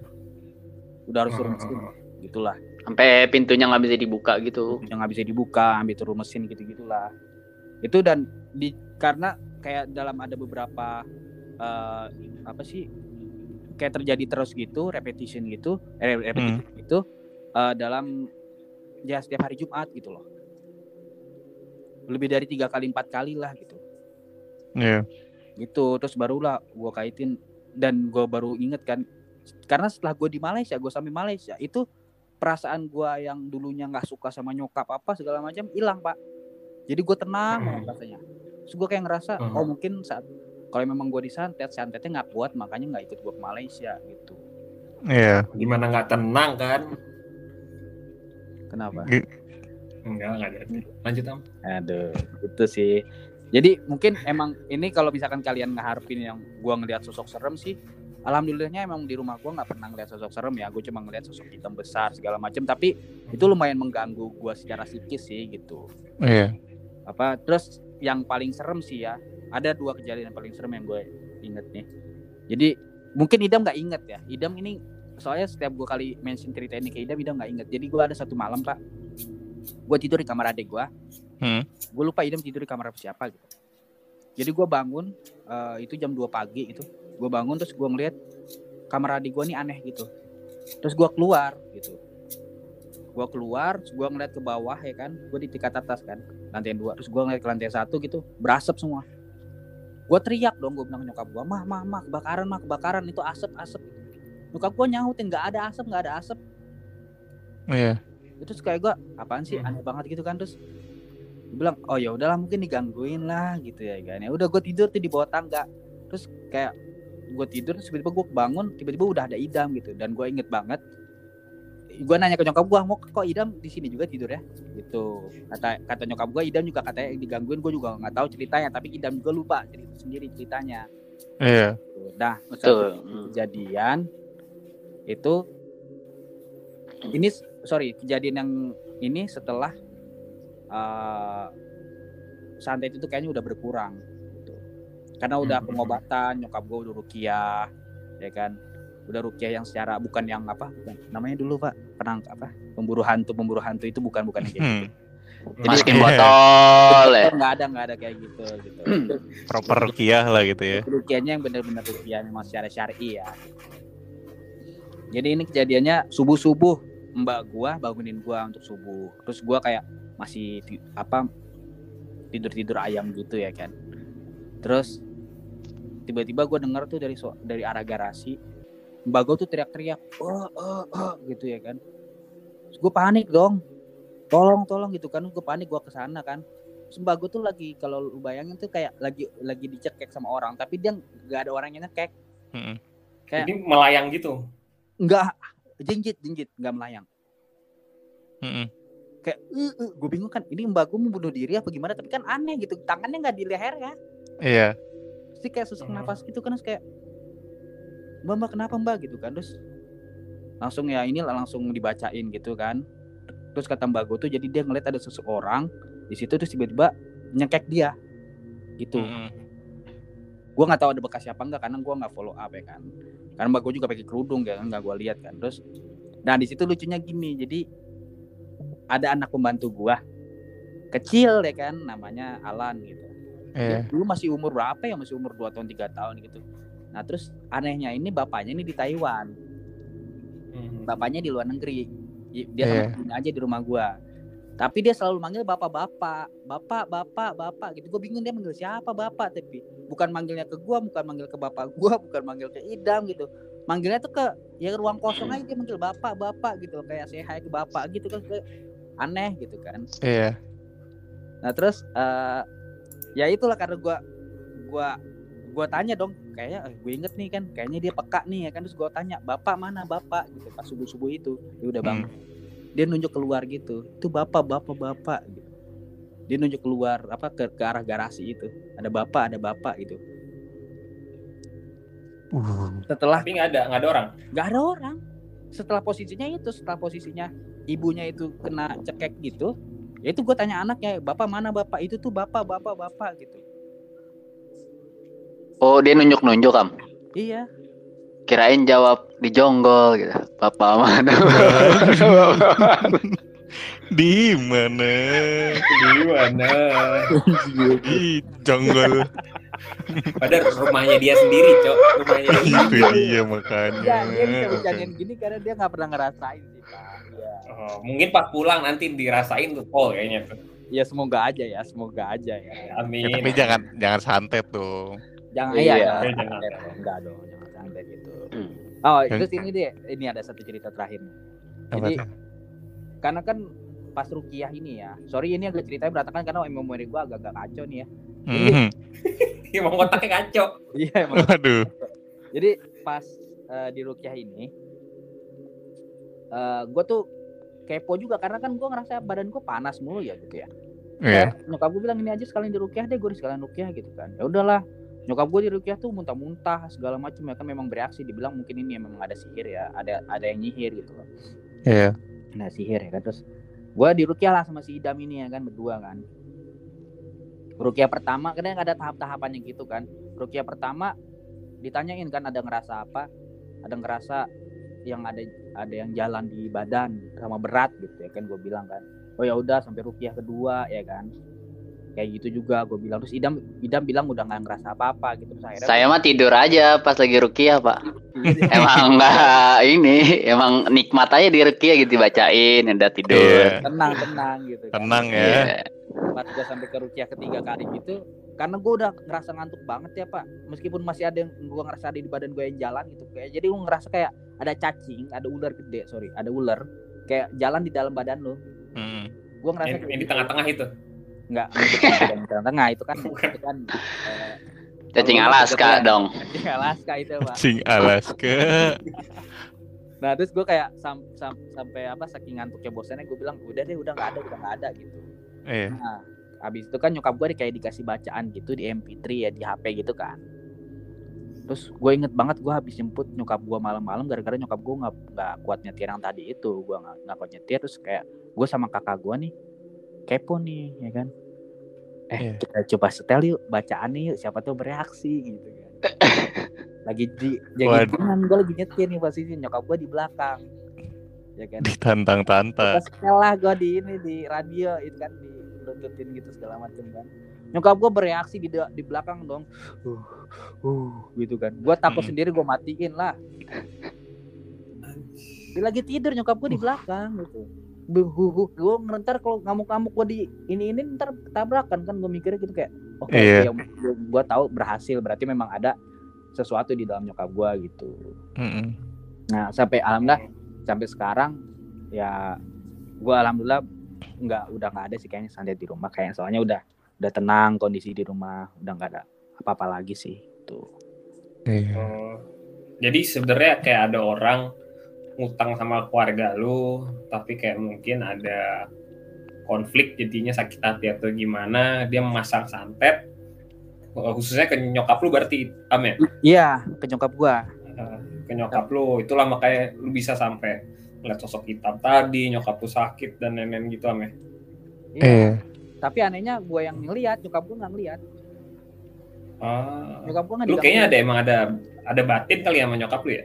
[1.10, 1.78] Udah harus suruh mesin
[2.22, 2.56] gitulah.
[2.86, 4.80] Sampai pintunya nggak bisa dibuka gitu.
[4.86, 7.10] yang nggak bisa dibuka ambil turun mesin gitu gitulah
[7.84, 8.24] itu dan
[8.56, 11.04] di karena kayak dalam ada beberapa
[11.60, 12.06] eh,
[12.46, 12.88] apa sih
[13.76, 16.98] kayak terjadi terus gitu repetition gitu eh, repetition gitu
[17.52, 18.24] eh, dalam
[19.04, 20.24] ya setiap hari Jumat gitu loh.
[22.06, 23.76] Lebih dari tiga kali empat kali lah gitu.
[24.76, 25.08] Iya.
[25.56, 27.40] gitu terus barulah gue kaitin
[27.76, 29.04] dan gue baru inget kan
[29.68, 31.84] karena setelah gue di Malaysia gue sampai Malaysia itu
[32.36, 36.16] perasaan gue yang dulunya nggak suka sama nyokap apa segala macam hilang pak
[36.88, 37.84] jadi gue tenang Hmm.
[37.84, 38.18] rasanya
[38.64, 39.54] terus gue kayak ngerasa Hmm.
[39.54, 40.24] oh mungkin saat
[40.66, 44.34] kalau memang gue disantet santetnya nggak kuat makanya nggak ikut gue ke Malaysia gitu
[45.06, 45.44] Iya.
[45.52, 46.80] Gimana nggak tenang kan?
[48.66, 49.04] kenapa
[50.06, 50.78] Enggak, enggak jadi.
[51.02, 51.38] Lanjut am.
[51.66, 52.94] Aduh, itu sih.
[53.54, 57.78] Jadi mungkin emang ini kalau misalkan kalian ngeharapin yang gua ngelihat sosok serem sih,
[58.26, 60.66] alhamdulillahnya emang di rumah gua nggak pernah ngeliat sosok serem ya.
[60.74, 62.98] Gue cuma ngeliat sosok hitam besar segala macam, tapi
[63.30, 65.86] itu lumayan mengganggu gua secara psikis sih gitu.
[66.18, 66.58] Iya.
[67.06, 69.14] Apa terus yang paling serem sih ya,
[69.54, 71.00] ada dua kejadian yang paling serem yang gue
[71.46, 71.86] inget nih.
[72.50, 72.68] Jadi
[73.14, 74.18] mungkin Idam nggak inget ya.
[74.26, 74.82] Idam ini
[75.22, 77.66] soalnya setiap gua kali mention cerita ini ke Idam, Idam nggak inget.
[77.70, 78.74] Jadi gua ada satu malam pak,
[79.86, 80.90] gue tidur di kamar adik gua
[81.36, 81.62] Hmm.
[81.68, 83.46] gue lupa idam tidur di kamar siapa gitu.
[84.36, 85.12] Jadi gue bangun
[85.48, 86.84] eh, itu jam 2 pagi gitu.
[87.16, 88.14] Gue bangun terus gue ngeliat
[88.92, 90.04] kamar adik gue nih aneh gitu.
[90.84, 91.96] Terus gue keluar gitu.
[93.16, 95.16] Gue keluar terus gue ngeliat ke bawah ya kan.
[95.32, 96.20] Gue di tingkat atas kan
[96.52, 96.92] lantai dua.
[97.00, 99.04] Terus gue ngeliat ke lantai satu gitu berasap semua.
[100.06, 103.04] Gue teriak dong gue bilang nyokap gue mah mah mah kebakaran mah kebakaran.
[103.08, 103.80] Itu asap asap.
[104.52, 106.38] Nyokap gue nyautin nggak ada asap nggak ada asap.
[107.66, 107.98] Iya.
[108.36, 109.56] terus kayak gue apaan sih?
[109.56, 109.72] Hmm.
[109.72, 110.36] aneh banget gitu kan.
[110.36, 110.60] Terus
[111.52, 114.98] bilang oh ya udahlah mungkin digangguin lah gitu ya kan ya udah gue tidur tuh
[114.98, 115.64] di bawah tangga
[116.10, 116.74] terus kayak
[117.26, 120.80] gue tidur terus tiba-tiba gue bangun tiba-tiba udah ada idam gitu dan gue inget banget
[121.96, 124.40] gue nanya ke nyokap gue mau kok idam di sini juga tidur ya
[124.76, 128.92] gitu kata kata nyokap gue idam juga katanya digangguin gue juga nggak tahu ceritanya tapi
[128.92, 130.84] idam juga lupa cerita sendiri ceritanya
[131.40, 131.76] Iya.
[131.76, 132.08] Gitu.
[132.16, 133.00] nah Betul.
[133.28, 134.08] kejadian
[135.08, 135.34] itu
[137.12, 137.28] ini
[137.64, 138.50] sorry kejadian yang
[139.00, 139.72] ini setelah
[140.68, 141.46] uh,
[142.56, 144.00] santet itu kayaknya udah berkurang
[144.34, 144.54] gitu.
[145.16, 145.68] karena udah Hmm.
[145.68, 147.64] pengobatan nyokap gue udah rukiah
[148.16, 148.56] ya kan
[149.04, 153.30] udah rukiah yang secara bukan yang apa bukan namanya dulu pak penang apa pemburu hantu
[153.30, 154.50] pemburu hantu itu bukan bukan Hmm.
[154.50, 154.62] gitu
[155.46, 157.30] Jadi- Masukin botol ya.
[157.30, 158.80] nggak ada nggak ada kayak gitu gitu
[159.48, 160.80] Proper rukiah lah gitu ya.
[160.82, 163.30] rukiahnya yang benar-benar rukiah memang secara syar'i ya.
[165.08, 166.76] Jadi ini kejadiannya subuh-subuh
[167.14, 169.14] mbak gua bangunin gua untuk subuh.
[169.22, 170.60] Terus gua kayak masih
[170.92, 171.28] apa
[172.28, 173.70] tidur-tidur ayam gitu ya kan.
[174.60, 174.98] Terus
[176.04, 178.36] tiba-tiba gua denger tuh dari so- dari arah garasi
[179.06, 181.78] mbak gua tuh teriak-teriak, oh, oh, oh, gitu ya kan.
[182.66, 183.62] Terus gua panik dong,
[184.26, 185.22] tolong, tolong gitu kan.
[185.30, 186.42] Gua panik gua ke sana kan.
[186.90, 190.58] Terus mbak gua tuh lagi kalau lu bayangin tuh kayak lagi lagi dicekek sama orang,
[190.58, 192.10] tapi dia nggak ada orang yang ngekek,
[192.50, 192.76] Mm-mm.
[193.26, 194.42] Kayak- Ini melayang gitu.
[194.96, 195.26] nggak
[195.82, 197.06] jinjit jinjit nggak melayang.
[198.42, 198.66] Mm-mm.
[199.26, 201.98] Kayak, uh, uh, gue bingung kan, ini mbak gue mau bunuh diri apa gimana?
[201.98, 203.92] Tapi kan aneh gitu, tangannya nggak di lehernya.
[204.38, 204.78] Iya.
[205.34, 205.98] Terus dia kayak sesak Hmm.
[205.98, 206.82] nafas gitu kan, terus kayak
[208.22, 209.58] mbak mbak kenapa mbak gitu kan, terus
[210.62, 212.86] langsung ya ini langsung dibacain gitu kan.
[213.50, 215.66] Terus kata mbak gue tuh jadi dia ngeliat ada seseorang
[216.06, 216.94] di situ terus tiba-tiba
[217.34, 217.98] nyekek dia
[218.78, 219.02] gitu.
[219.02, 219.28] Mm-mm.
[220.56, 222.80] gue nggak tahu ada bekas siapa enggak karena gue nggak follow up ya kan
[223.36, 225.60] karena mbak gue juga pakai kerudung ya kan nggak gue lihat kan terus
[226.24, 227.60] nah di situ lucunya gini jadi
[228.86, 229.96] ada anak pembantu gue
[230.90, 233.06] kecil ya kan namanya Alan gitu.
[233.56, 233.68] Iya.
[233.68, 234.94] Dia dulu masih umur berapa ya?
[234.94, 236.38] Masih umur 2 tahun tiga tahun gitu.
[236.92, 239.44] Nah terus anehnya ini bapaknya ini di Taiwan.
[240.56, 240.88] Hmm.
[240.88, 241.84] bapaknya di luar negeri.
[242.32, 242.64] Dia Iya.
[242.64, 244.00] sama ibunya aja di rumah gua.
[244.56, 246.32] Tapi dia selalu manggil bapak-bapak.
[246.48, 247.92] Bapak bapak bapak gitu.
[247.92, 249.60] Gue bingung dia manggil siapa bapak tapi
[249.92, 253.28] bukan manggilnya ke gua bukan manggil ke bapak gua bukan manggil ke idam gitu.
[253.68, 254.24] Manggilnya tuh ke
[254.56, 258.08] ya ruang kosong aja dia manggil bapak bapak gitu kayak saya hai ke bapak gitu
[258.08, 258.24] kan
[258.96, 259.84] aneh gitu kan.
[260.00, 260.36] Iya.
[261.44, 262.42] Nah terus eh
[263.16, 263.96] ya itulah karena gua
[264.68, 264.88] gua
[265.52, 268.60] gua tanya dong kayaknya eh, gue inget nih kan kayaknya dia peka nih ya kan
[268.60, 270.28] terus gua tanya bapak mana bapak?
[270.32, 271.40] gitu pas subuh subuh itu.
[271.60, 272.10] Dia udah bangun
[272.76, 273.88] dia nunjuk keluar gitu.
[273.96, 275.20] Itu bapak bapak bapak.
[275.32, 275.50] gitu.
[276.28, 278.52] Dia nunjuk keluar apa ke, ke arah garasi itu.
[278.76, 279.96] Ada bapak ada bapak gitu.
[282.34, 282.82] Uh.
[282.84, 284.06] setelah Tapi nggak ada nggak ada orang.
[284.34, 284.96] nggak ada orang.
[285.48, 287.32] Setelah posisinya itu setelah posisinya
[287.66, 289.58] ibunya itu kena cekek gitu
[290.00, 293.38] ya itu gue tanya anaknya bapak mana bapak itu tuh bapak bapak bapak gitu
[295.56, 296.68] Oh, dia nunjuk-nunjuk, Kam.
[297.16, 297.48] iya
[298.28, 300.12] Kirain jawab di jonggol gitu.
[300.42, 301.14] Bapak mana?
[303.94, 304.92] Di mana?
[305.62, 306.50] Di mana?
[307.86, 309.06] Di jonggol.
[310.14, 311.76] Padahal rumahnya dia sendiri, Cok.
[311.98, 313.02] Rumahnya dia Itu sendiri.
[313.04, 313.80] dia makanya.
[313.82, 318.08] ya dia bisa bercandain gini karena dia nggak pernah ngerasain sih pak ya Oh, mungkin
[318.10, 320.38] pas pulang nanti dirasain tuh Pol kayaknya tuh.
[320.68, 323.06] ya semoga aja ya semoga aja ya Amin.
[323.06, 324.98] Ya, tapi jangan jangan santet dong.
[325.30, 325.74] jangan Iya.
[325.74, 326.74] iya, Eh, jangan dong.
[326.74, 328.48] enggak dong jangan santai gitu Hmm.
[328.82, 331.14] oh terus ini deh ini ada satu cerita terakhir nih.
[331.68, 332.08] Apa Jadi- tuh?
[332.98, 333.38] karena kan
[333.92, 337.78] pas rukiah ini ya sorry ini agak ceritanya berantakan karena memori gua agak-agak kacau nih
[337.80, 337.86] ya
[338.26, 338.68] Mhm.
[339.56, 340.60] Emang otaknya kacau.
[340.76, 341.64] iya emang Waduh.
[342.34, 343.04] Jadi pas
[343.48, 344.52] eh, di Rukiah ini,
[346.28, 347.08] eh gue tuh
[347.64, 350.48] kepo juga karena kan gue ngerasa badan gue panas mulu ya gitu ya.
[351.00, 351.32] Iya.
[351.32, 354.12] Kayak Nyokap gue bilang ini aja sekalian di Rukiah deh, gue sekalian Rukiah gitu kan.
[354.16, 354.60] Ya udahlah.
[355.06, 358.74] Nyokap gue di Rukiah tuh muntah-muntah segala macam ya kan memang bereaksi dibilang mungkin ini
[358.74, 361.06] memang ada sihir ya, ada ada yang nyihir gitu loh.
[361.62, 361.94] Iya.
[362.34, 363.22] Nah sihir ya kan terus
[363.76, 366.02] gue di Rukiah lah sama si Idam ini ya kan berdua kan.
[367.56, 369.88] Rukiah pertama kadang ada tahap-tahapannya gitu kan.
[370.16, 370.92] Rukiah pertama
[371.60, 373.08] ditanyain kan ada ngerasa apa?
[373.64, 374.18] Ada ngerasa
[374.86, 375.22] yang ada
[375.56, 378.82] ada yang jalan di badan sama berat gitu ya kan gue bilang kan.
[379.20, 381.08] Oh ya udah sampai Rukiah kedua ya kan.
[381.96, 385.48] Kayak gitu juga gue bilang terus Idam Idam bilang udah nggak ngerasa apa-apa gitu terus
[385.48, 387.78] akhirnya Saya mah tidur aja pas lagi rukiah, Pak.
[388.46, 393.16] Emang enggak ini, emang nikmat aja di rukiah gitu bacain, udah tidur.
[393.16, 393.64] Iya.
[393.64, 394.74] tenang tenang gitu kan.
[394.76, 395.24] Tenang ya.
[395.24, 395.58] Iya.
[396.12, 398.04] pas gue sampai ke Rukiah ketiga kali gitu
[398.36, 401.96] karena gue udah ngerasa ngantuk banget ya pak meskipun masih ada yang gue ngerasa ada
[401.96, 405.52] di badan gue yang jalan gitu kayak jadi gue ngerasa kayak ada cacing ada ular
[405.52, 406.64] gede sorry ada ular
[407.04, 408.34] kayak jalan di dalam badan lo
[408.72, 409.04] Mhm.
[409.40, 410.12] gue ngerasa Yang, kayak yang di gitu.
[410.12, 410.64] tengah-tengah itu.
[411.26, 411.48] Nggak
[412.28, 413.56] tengah-tengah itu kan itu kan
[414.06, 414.34] eh,
[414.96, 416.08] Cacing Alaska dong.
[416.08, 418.38] cacing Alaska itu pak Cing Alaska.
[420.02, 423.76] nah terus gue kayak sam, sam- sampai apa saking ngantuknya bosannya gue bilang udah deh
[423.76, 424.98] udah nggak ada udah nggak ada gitu
[425.46, 425.70] Iya.
[425.72, 426.02] Nah,
[426.42, 429.94] habis itu kan nyokap gue kayak dikasih bacaan gitu di MP3 ya di HP gitu
[429.94, 430.18] kan.
[431.46, 435.34] Terus gue inget banget gue habis jemput nyokap gue malam-malam gara-gara nyokap gue nggak nggak
[435.46, 438.02] kuat nyetir yang tadi itu gue nggak nggak kuat nyetir terus kayak
[438.34, 439.32] gue sama kakak gue nih
[440.06, 441.06] kepo nih ya kan.
[442.06, 442.32] Eh Iya.
[442.38, 445.70] kita coba setel yuk bacaan nih yuk siapa tuh bereaksi gitu kan.
[446.86, 447.98] lagi di jadi Waduh.
[448.24, 450.38] gue lagi nyetir nih posisi nyokap gue di belakang
[451.34, 452.78] ya kan Ditantang-tantang.
[452.78, 455.28] Pas setelah gue di ini di radio itu kan di
[455.66, 457.06] luntutin gitu segala macam kan.
[457.46, 459.42] Nyokap gue bereaksi di di belakang dong.
[459.82, 459.98] Uh,
[460.62, 461.58] uh, gitu kan.
[461.58, 462.08] Gue takut Mm.
[462.08, 463.18] sendiri gue matiin lah.
[465.52, 467.42] Dia lagi tidur nyokap gue di belakang gitu.
[467.86, 470.18] Gue ntar kalau ngamuk-ngamuk gue di
[470.50, 473.48] ini ini ntar tabrakan kan gue mikirnya gitu kayak oke Iya.
[473.48, 473.52] ya,
[473.94, 475.78] gue tahu berhasil berarti memang ada
[476.34, 477.90] sesuatu di dalam nyokap gue gitu.
[478.36, 478.66] Mhm.
[479.30, 480.22] Nah sampai alhamdulillah
[480.66, 481.30] sampai sekarang
[481.94, 482.34] ya
[482.98, 483.62] gua alhamdulillah
[484.16, 486.60] nggak udah nggak ada sih kayaknya santai di rumah kayak soalnya udah
[486.98, 489.02] udah tenang kondisi di rumah udah nggak ada
[489.38, 490.16] apa-apa lagi sih
[490.48, 490.66] tuh.
[491.46, 491.76] Iya.
[491.76, 492.16] Oh.
[492.76, 494.40] Jadi sebenarnya kayak ada orang
[495.16, 498.68] ngutang sama keluarga lu, tapi kayak mungkin ada
[499.48, 503.08] konflik jadinya sakit hati atau gimana, dia memasang santet
[503.96, 505.94] eh, khususnya ke nyokap lu berarti Am ya?
[506.20, 507.48] Iya ke nyokap gua.
[507.76, 507.98] Eh,
[508.28, 510.60] ke nyokap lu itulah makanya lu bisa sampai
[511.00, 514.10] ngeliat sosok hitam tadi nyokap lu sakit dan lain-lain gitu Am ya?
[514.92, 515.04] Iya.
[515.06, 515.30] Iya.
[515.76, 518.00] Tapi anehnya gua yang ngelihat nyokap gua nggak ngelihat.
[519.36, 521.04] Ah, Nyokap gua nggak lu kayaknya ada ngeliat.
[521.04, 521.36] emang ada
[521.86, 523.24] ada batin kali ya sama nyokap lu ya?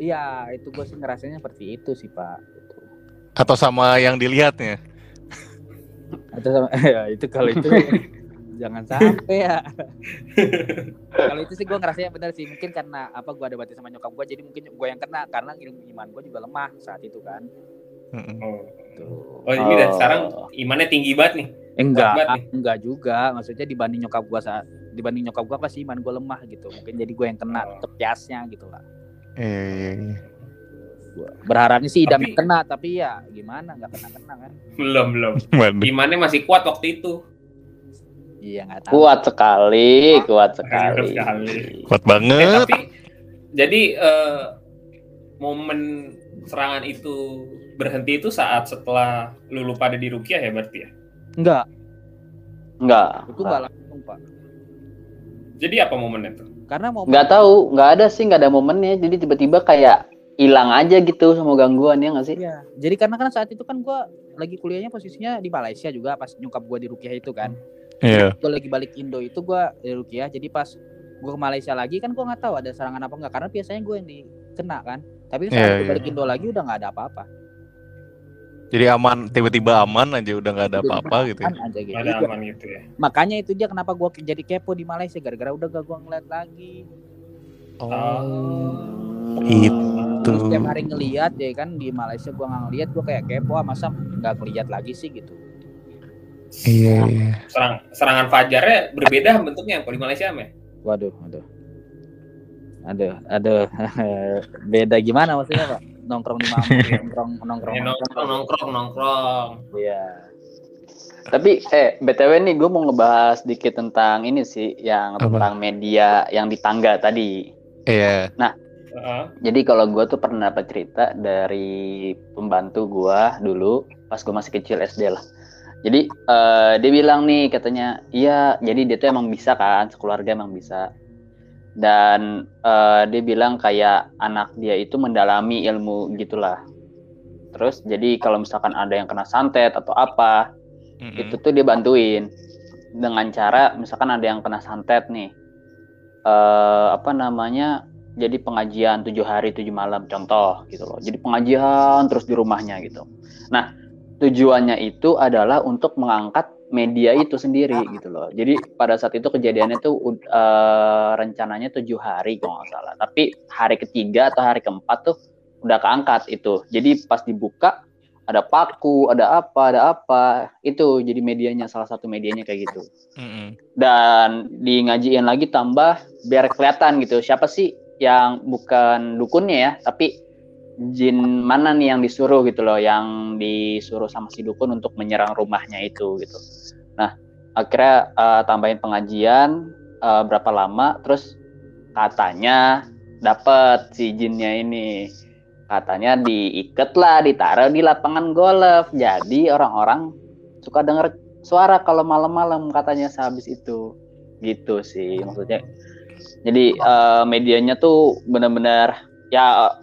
[0.00, 2.40] Iya itu gua sih ngerasanya seperti itu sih pak.
[2.40, 2.76] Gitu.
[3.36, 4.80] Atau sama yang dilihatnya.
[6.32, 7.68] Atau sama, ya, itu kalau itu
[8.60, 9.60] jangan sampai ya.
[11.10, 14.12] kalau itu sih gua ngerasanya benar sih mungkin karena apa gua ada batin sama nyokap
[14.12, 17.44] gua jadi mungkin gua yang kena karena ilmu iman gua juga lemah saat itu kan.
[18.10, 18.66] Oh,
[18.98, 19.46] Tuh.
[19.46, 19.94] oh ini dan Oh.
[19.94, 21.48] sekarang imannya tinggi banget nih.
[21.78, 22.42] Enggak, banget nih.
[22.58, 23.18] enggak juga.
[23.32, 26.66] Maksudnya dibanding nyokap gua saat dibanding nyokap gua pasti iman gua lemah gitu.
[26.68, 27.78] Mungkin jadi gua yang kena Oh.
[27.78, 28.82] tetep jasnya gitu lah.
[29.32, 30.18] Iya, iya, iya.
[31.10, 35.34] Gua berharapnya sih idam Tapi- kena tapi ya gimana nggak kena kena kan Belum, belum.
[35.84, 37.26] Imannya masih kuat waktu itu.
[38.38, 39.92] iya nggak tahu Kuat sekali,
[40.24, 41.12] kuat sekali.
[41.12, 41.58] sekali.
[41.84, 42.64] Kuat Eh, banget.
[42.64, 42.78] tapi
[43.52, 44.42] jadi eh,
[45.36, 45.80] momen
[46.42, 50.88] serangan itu berhenti itu saat setelah lu lupa ada di Rukiah ya berarti ya?
[51.32, 51.64] enggak
[52.78, 53.10] Enggak.
[53.28, 54.18] itu nggak langsung pak
[55.58, 56.48] Jadi apa momennya tuh?
[56.70, 58.94] Karena mau Nggak tahu, nggak ada sih, nggak ada momennya.
[59.02, 60.06] Jadi tiba-tiba kayak
[60.40, 62.36] hilang aja gitu sama gangguan ya nggak sih?
[62.40, 64.08] Iya, jadi karena kan saat itu kan gua
[64.40, 67.52] lagi kuliahnya posisinya di Malaysia juga pas nyokap gua di Rukiah itu kan.
[68.00, 68.32] Iya.
[68.40, 70.80] Gua lagi balik Indo itu gua di Rukiah, jadi pas
[71.20, 73.94] gua ke Malaysia lagi kan gua nggak tahu ada serangan apa enggak karena biasanya gua
[74.00, 74.98] yang dikena kan.
[75.28, 75.90] Tapi saat Iya, gua iya.
[75.92, 77.24] balik Indo lagi udah nggak ada apa-apa.
[78.70, 81.40] Jadi aman, tiba-tiba aman aja udah nggak ada apa-apa gitu.
[81.42, 81.50] ya.
[81.50, 81.96] aman aja gitu.
[81.98, 82.22] Ada Iya.
[82.22, 82.80] aman gitu ya?
[82.96, 86.86] Makanya itu dia kenapa gua jadi kepo di Malaysia gara-gara udah gak gua ngeliat lagi.
[87.80, 88.22] Oh,
[89.42, 89.74] Itu.
[90.20, 90.50] Terus itu.
[90.52, 93.90] tiap hari ngeliat ya kan di Malaysia gua nggak ngeliat gua kayak kepo ah masa
[93.90, 95.34] nggak ngeliat lagi sih gitu.
[96.62, 97.30] Iya, iya.
[97.46, 100.50] Serang, serangan fajarnya berbeda bentuknya kalau di Malaysia me?
[100.82, 101.44] Waduh, aduh.
[102.82, 103.66] Aduh, aduh.
[104.72, 105.80] Beda gimana maksudnya, Pak?
[106.06, 107.74] Nongkrong di mampu, nongkrong nongkrong.
[107.76, 109.48] Ya, nongkrong, nongkrong, nongkrong.
[109.76, 110.04] Iya.
[111.30, 115.28] Tapi eh btw nih gue mau ngebahas dikit tentang ini sih yang Apa?
[115.28, 117.52] tentang media yang di tangga tadi.
[117.86, 118.32] Iya.
[118.90, 119.22] Heeh.
[119.46, 124.82] Jadi kalau gue tuh pernah dapat cerita dari pembantu gue dulu pas gue masih kecil
[124.82, 125.22] SD lah.
[125.80, 130.52] Jadi eh, dia bilang nih katanya, iya jadi dia tuh emang bisa kan, sekeluarga emang
[130.52, 130.92] bisa.
[131.74, 136.60] Dan eh, dia bilang kayak anak dia itu mendalami ilmu gitulah.
[137.54, 140.54] Terus jadi kalau misalkan ada yang kena santet atau apa,
[141.00, 141.18] Mm-mm.
[141.18, 142.30] itu tuh dia bantuin
[142.90, 145.30] dengan cara misalkan ada yang kena santet nih
[146.26, 147.86] eh apa namanya
[148.18, 153.06] jadi pengajian tujuh hari tujuh malam contoh gitu loh jadi pengajian terus di rumahnya gitu
[153.48, 153.72] nah
[154.20, 159.78] tujuannya itu adalah untuk mengangkat media itu sendiri gitu loh jadi pada saat itu kejadiannya
[159.82, 165.16] tuh eh, rencananya tujuh hari kalau nggak salah tapi hari ketiga atau hari keempat tuh
[165.60, 167.84] udah keangkat itu jadi pas dibuka
[168.30, 170.54] ada paku, ada apa, ada apa.
[170.62, 172.86] Itu jadi medianya salah satu medianya kayak gitu.
[173.18, 173.58] Mm-mm.
[173.74, 175.98] Dan di ngajiin lagi tambah
[176.30, 177.18] biar kelihatan gitu.
[177.18, 180.29] Siapa sih yang bukan dukunnya ya, tapi
[180.80, 185.84] jin mana nih yang disuruh gitu loh, yang disuruh sama si dukun untuk menyerang rumahnya
[185.84, 186.38] itu gitu.
[186.96, 187.12] Nah,
[187.52, 189.68] akhirnya eh, tambahin pengajian
[190.00, 191.36] eh, berapa lama terus
[191.92, 192.88] katanya
[193.20, 195.12] dapat si jinnya ini.
[195.70, 198.90] Katanya diikat lah ditaruh di lapangan golf.
[198.90, 200.10] Jadi orang-orang
[200.66, 201.14] suka denger
[201.46, 203.94] suara kalau malam-malam katanya sehabis itu.
[204.40, 205.60] Gitu sih maksudnya.
[206.40, 208.96] Jadi eh, medianya tuh benar-benar
[209.28, 209.76] ya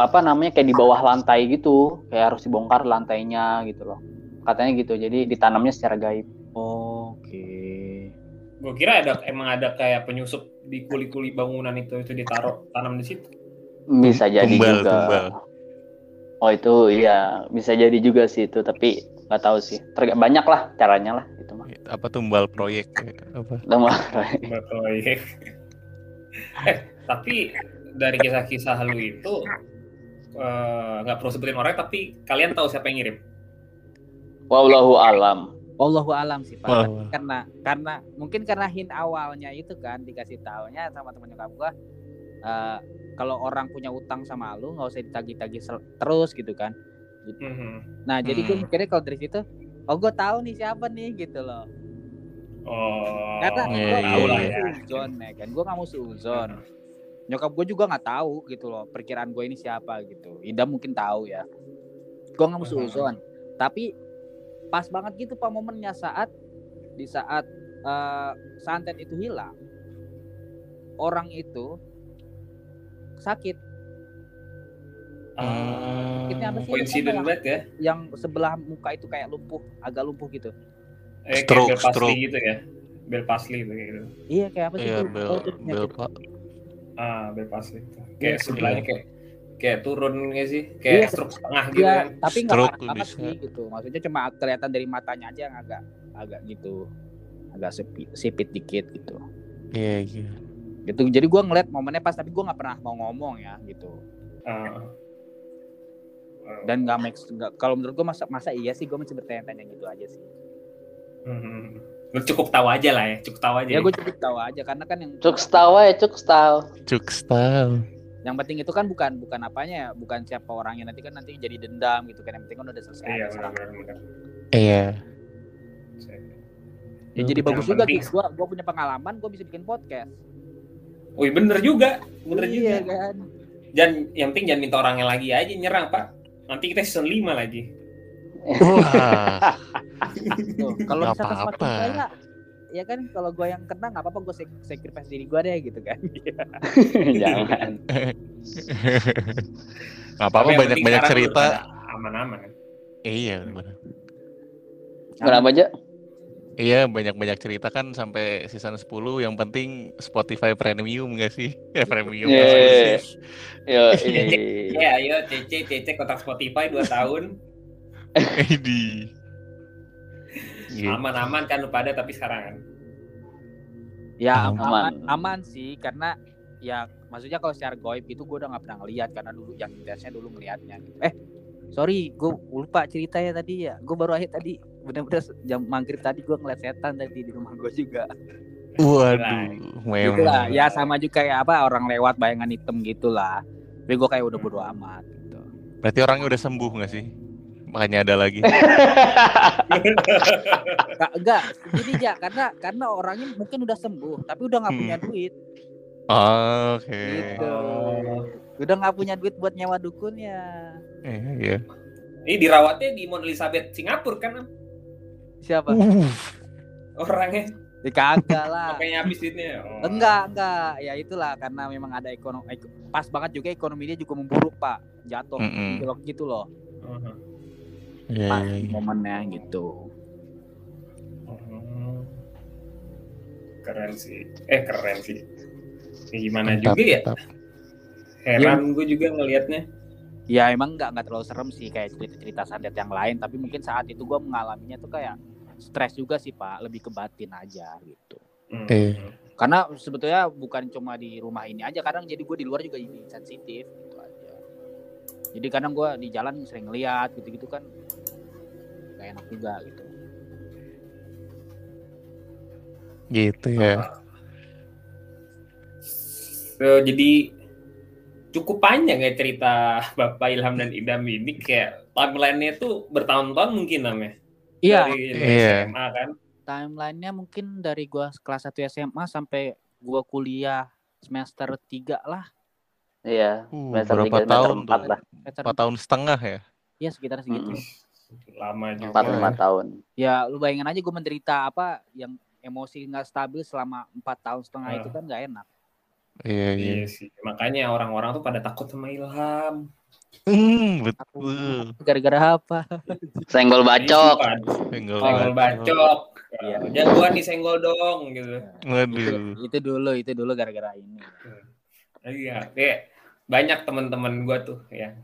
[0.00, 4.00] apa namanya kayak di bawah lantai gitu kayak harus dibongkar lantainya gitu loh
[4.42, 7.46] katanya gitu jadi ditanamnya secara gaib Oke.
[8.58, 13.06] Gue kira ada emang ada kayak penyusup di kuli-kuli bangunan itu itu ditaruh tanam di
[13.06, 13.24] situ.
[13.86, 15.26] bisa jadi Tumbal, juga tumbal.
[16.38, 20.74] oh itu iya bisa jadi juga sih itu tapi nggak tahu sih Terga- banyak lah
[20.74, 22.86] caranya lah itu mah Apa tumbal proyek?
[23.30, 23.62] Apa?
[23.62, 23.94] Tumbal.
[24.50, 25.18] Buat proyek.
[26.66, 27.54] eh, tapi
[27.94, 29.42] dari kisah-kisah lu itu
[30.32, 33.16] eh, nggak perlu sebutin orang tapi kalian tahu siapa yang ngirim?
[34.46, 36.68] wallahu alam Allahu alam sih Pak.
[36.68, 37.08] Wah.
[37.08, 41.70] Karena karena mungkin karena hint awalnya itu kan dikasih taunya sama teman nyokap gua
[42.44, 42.78] eh,
[43.16, 45.62] kalau orang punya utang sama lu nggak usah ditagih-tagih
[45.96, 46.76] terus gitu kan.
[47.24, 48.04] Mhm.
[48.04, 48.64] Nah, jadi gue Hmm.
[48.64, 49.40] mikirnya kalau dari situ
[49.84, 51.64] oh gue tahu nih siapa nih gitu loh.
[52.64, 53.40] Oh.
[53.40, 54.60] Karena Iya, gue iya, tahu lah iya.
[54.84, 55.48] Uzon ya kan.
[55.48, 56.50] Gue nggak mau seuzon.
[57.30, 60.42] Nyokap gue juga nggak tahu gitu loh perkiraan gue ini siapa gitu.
[60.42, 61.46] Ida mungkin tahu ya.
[62.34, 62.70] Gue nggak Mhm.
[62.74, 63.14] seuzon.
[63.54, 63.94] Tapi
[64.66, 66.26] pas banget gitu pak momennya saat
[66.98, 67.46] di saat
[67.80, 69.56] eh, santet itu hilang,
[71.00, 71.80] orang itu
[73.16, 73.56] sakit.
[76.28, 77.00] Sakitnya apa sih?
[77.00, 77.58] Banget ya.
[77.80, 80.52] Yang sebelah muka itu kayak lumpuh, agak lumpuh gitu.
[81.24, 82.20] Eh, Stroke, kayak bel pasli stroke.
[82.20, 82.56] gitu ya.
[83.08, 83.72] Bel pasli gitu.
[84.28, 84.84] Iya kayak apa sih?
[84.84, 86.10] Iya, Gua bel, bel pak.
[87.00, 87.96] Ah, bel pasli itu.
[88.20, 88.44] Kayak iya.
[88.44, 89.04] sebelahnya kayak
[89.56, 90.64] kayak turun nggak sih?
[90.76, 92.06] Kayak stroke setengah gitu Iya, kan.
[92.20, 93.16] tapi nggak parah bisa.
[93.16, 93.62] sih gitu.
[93.72, 95.82] Maksudnya cuma kelihatan dari matanya aja yang agak
[96.12, 96.92] agak gitu,
[97.56, 99.16] agak sepi, sipit dikit gitu.
[99.72, 100.32] Iya, iya.
[100.84, 101.00] Gitu.
[101.08, 104.04] Jadi gua ngeliat momennya pas, tapi gua nggak pernah mau ngomong ya gitu.
[104.44, 104.92] Ah.
[106.68, 109.88] Dan nggak make, nggak kalau menurut gua masa masa iya sih gua masih bertanya-tanya gitu
[109.88, 110.24] aja sih.
[111.24, 111.99] Mhm.
[112.10, 113.70] Lu cukup tahu aja lah ya, cukup tahu aja.
[113.70, 117.86] Ya gue cukup tahu aja karena kan yang cuk setawa ya cuk setawa Cuk style.
[118.20, 121.56] Yang penting itu kan bukan bukan apanya ya, bukan siapa orangnya nanti kan nanti jadi
[121.56, 122.34] dendam gitu kan.
[122.36, 123.06] Yang penting kan udah selesai.
[123.06, 123.96] Iya, benar-benar.
[124.50, 124.84] Iya.
[127.10, 128.14] Ya, jadi bagus juga penting- gitu.
[128.14, 130.10] Gua gua punya pengalaman, gua bisa bikin podcast.
[131.14, 132.02] Wih, bener juga.
[132.22, 132.94] Bener iya juga.
[132.94, 133.14] kan.
[133.70, 136.04] Jangan, yang penting jangan minta orangnya lagi aja nyerang, Pak.
[136.50, 137.62] Nanti kita season 5 lagi.
[138.46, 139.54] Wah.
[140.56, 141.68] Tuh, kalau Nggak misalkan semakin apa-apa.
[141.80, 142.06] kaya,
[142.70, 145.80] ya kan kalau gua yang kena nggak apa-apa gua sak- sacrifice diri gua deh gitu
[145.80, 145.98] kan.
[147.22, 147.70] Jangan.
[150.20, 151.44] Nggak apa-apa banyak-banyak cerita.
[151.90, 152.38] Aman-aman.
[152.44, 152.52] kan?
[153.02, 153.74] Iya, benar.
[155.16, 155.66] Kenapa aja?
[156.60, 161.56] Iya, banyak-banyak cerita kan sampai season 10 yang penting Spotify premium gak sih?
[161.72, 162.44] Ya premium Iya.
[162.44, 163.02] eksklusif.
[163.64, 163.84] Yo,
[164.76, 167.40] Ya, ayo CC, CC kotak Spotify 2 tahun.
[168.12, 169.08] Edi.
[170.70, 170.86] Gitu.
[170.86, 172.56] Aman-aman kan lu pada tapi sekarang kan.
[174.20, 174.60] Ya Aman.
[174.60, 176.14] aman, aman sih karena
[176.60, 180.12] ya maksudnya kalau secara goib itu gue udah nggak pernah ngeliat karena dulu yang intensnya
[180.12, 180.98] dulu ngelihatnya gitu.
[181.00, 181.12] Eh
[181.70, 186.20] sorry gue lupa cerita ya tadi ya gue baru akhir tadi bener-bener jam maghrib tadi
[186.20, 188.10] gue ngeliat setan tadi di rumah gue juga
[188.80, 189.54] Waduh,
[189.86, 190.16] memang.
[190.16, 193.42] gitu lah ya sama juga kayak apa orang lewat bayangan hitam gitulah
[193.86, 195.40] tapi gue kayak udah bodo amat gitu
[195.80, 197.04] Berarti orangnya udah sembuh gak sih?
[197.70, 198.40] Makanya ada lagi.
[199.70, 201.42] Nggak- enggak
[201.72, 204.82] jadi ya karena karena orangnya mungkin udah sembuh tapi udah nggak Hmm.
[204.82, 205.32] punya duit
[206.06, 206.90] Oh, Oke.
[206.90, 208.26] gitu Oh.
[208.58, 210.38] udah nggak punya duit buat nyewa dukunnya
[211.00, 211.56] Eh, iya.
[212.20, 214.44] Ini dirawatnya di Mount Elizabeth Singapura kan
[215.40, 216.04] siapa Uh,
[216.98, 217.48] orangnya.
[217.80, 219.64] di kagak lah Makanya habis duitnya.
[219.64, 219.80] Oh.
[219.82, 220.72] Enggak, enggak.
[220.80, 222.60] Ya itulah karena memang ada ekonomi
[222.90, 224.78] pas banget juga ekonomi dia juga memburuk, Pak.
[225.06, 225.80] Jatuh Mm-mm.
[225.80, 226.44] belok gitu loh.
[226.82, 227.29] Mhm.
[228.10, 228.70] Iya, Pas iya, iya.
[228.74, 229.66] momennya gitu.
[231.30, 232.02] Mhm.
[233.62, 234.26] Keren sih.
[234.50, 235.22] Eh keren sih.
[236.10, 237.00] Ya, gimana Mantap, juga ya?
[237.06, 237.18] mantap.
[238.26, 239.62] Heran gue juga ngelihatnya.
[240.30, 243.90] Ya emang enggak enggak terlalu serem sih kayak cerita-cerita santet yang lain, tapi mungkin saat
[243.90, 245.18] itu gua mengalaminya tuh kayak
[245.58, 246.62] stres juga sih, Pak.
[246.66, 248.18] Lebih ke batin aja gitu.
[248.54, 248.66] Mhm.
[248.70, 248.94] Eh.
[249.34, 253.08] Karena sebetulnya bukan cuma di rumah ini aja, kadang jadi gue di luar juga ini
[253.08, 254.36] sensitif gitu aja.
[255.32, 257.64] Jadi kadang gue di jalan sering lihat gitu-gitu kan
[259.00, 259.82] gak enak juga gitu.
[263.10, 263.74] Gitu ya.
[266.60, 267.32] So, jadi
[268.30, 269.52] cukup panjang ya cerita
[269.98, 274.14] Bapak Ilham dan Idam ini kayak timeline-nya tuh bertahun-tahun mungkin namanya.
[274.60, 275.54] Iya, Dari Iya.
[275.66, 276.08] SMA kan.
[276.40, 280.66] timelinenya mungkin dari gua kelas 1 SMA sampai gua kuliah
[281.00, 282.26] semester 3 lah.
[283.00, 283.46] Iya.
[283.48, 284.90] Uh, Semester berapa tiga, semester tahun empat tuh?
[284.90, 285.00] lah.
[285.00, 286.38] Semester Empat tahun setengah ya?
[286.76, 287.54] ya sekitar segitu.
[287.54, 287.62] Mm.
[288.32, 288.90] Lama juga.
[288.90, 289.66] Empat lima tahun.
[289.94, 294.70] Ya lu bayangin aja gua menderita apa yang emosi nggak stabil selama empat tahun setengah
[294.70, 294.78] Ah.
[294.78, 295.46] itu kan nggak enak.
[296.20, 296.72] Iya, iya.
[296.76, 297.08] Iya sih.
[297.20, 299.68] Makanya orang-orang tuh pada takut sama Ilham.
[300.22, 301.70] Hmm, betul.
[301.80, 302.66] gara-gara apa?
[303.26, 304.18] Senggol bacok.
[304.18, 304.34] Iya,
[304.68, 305.64] Senggol Senggol bacok.
[305.64, 305.98] bacok.
[306.40, 306.56] Iya.
[306.72, 308.38] Jagoan di senggol dong gitu.
[308.64, 308.94] Waduh.
[308.96, 310.98] itu, itu dulu, itu dulu gara-gara ini.
[312.00, 312.78] Iya, kayak
[313.26, 314.98] banyak teman-teman gua tuh yang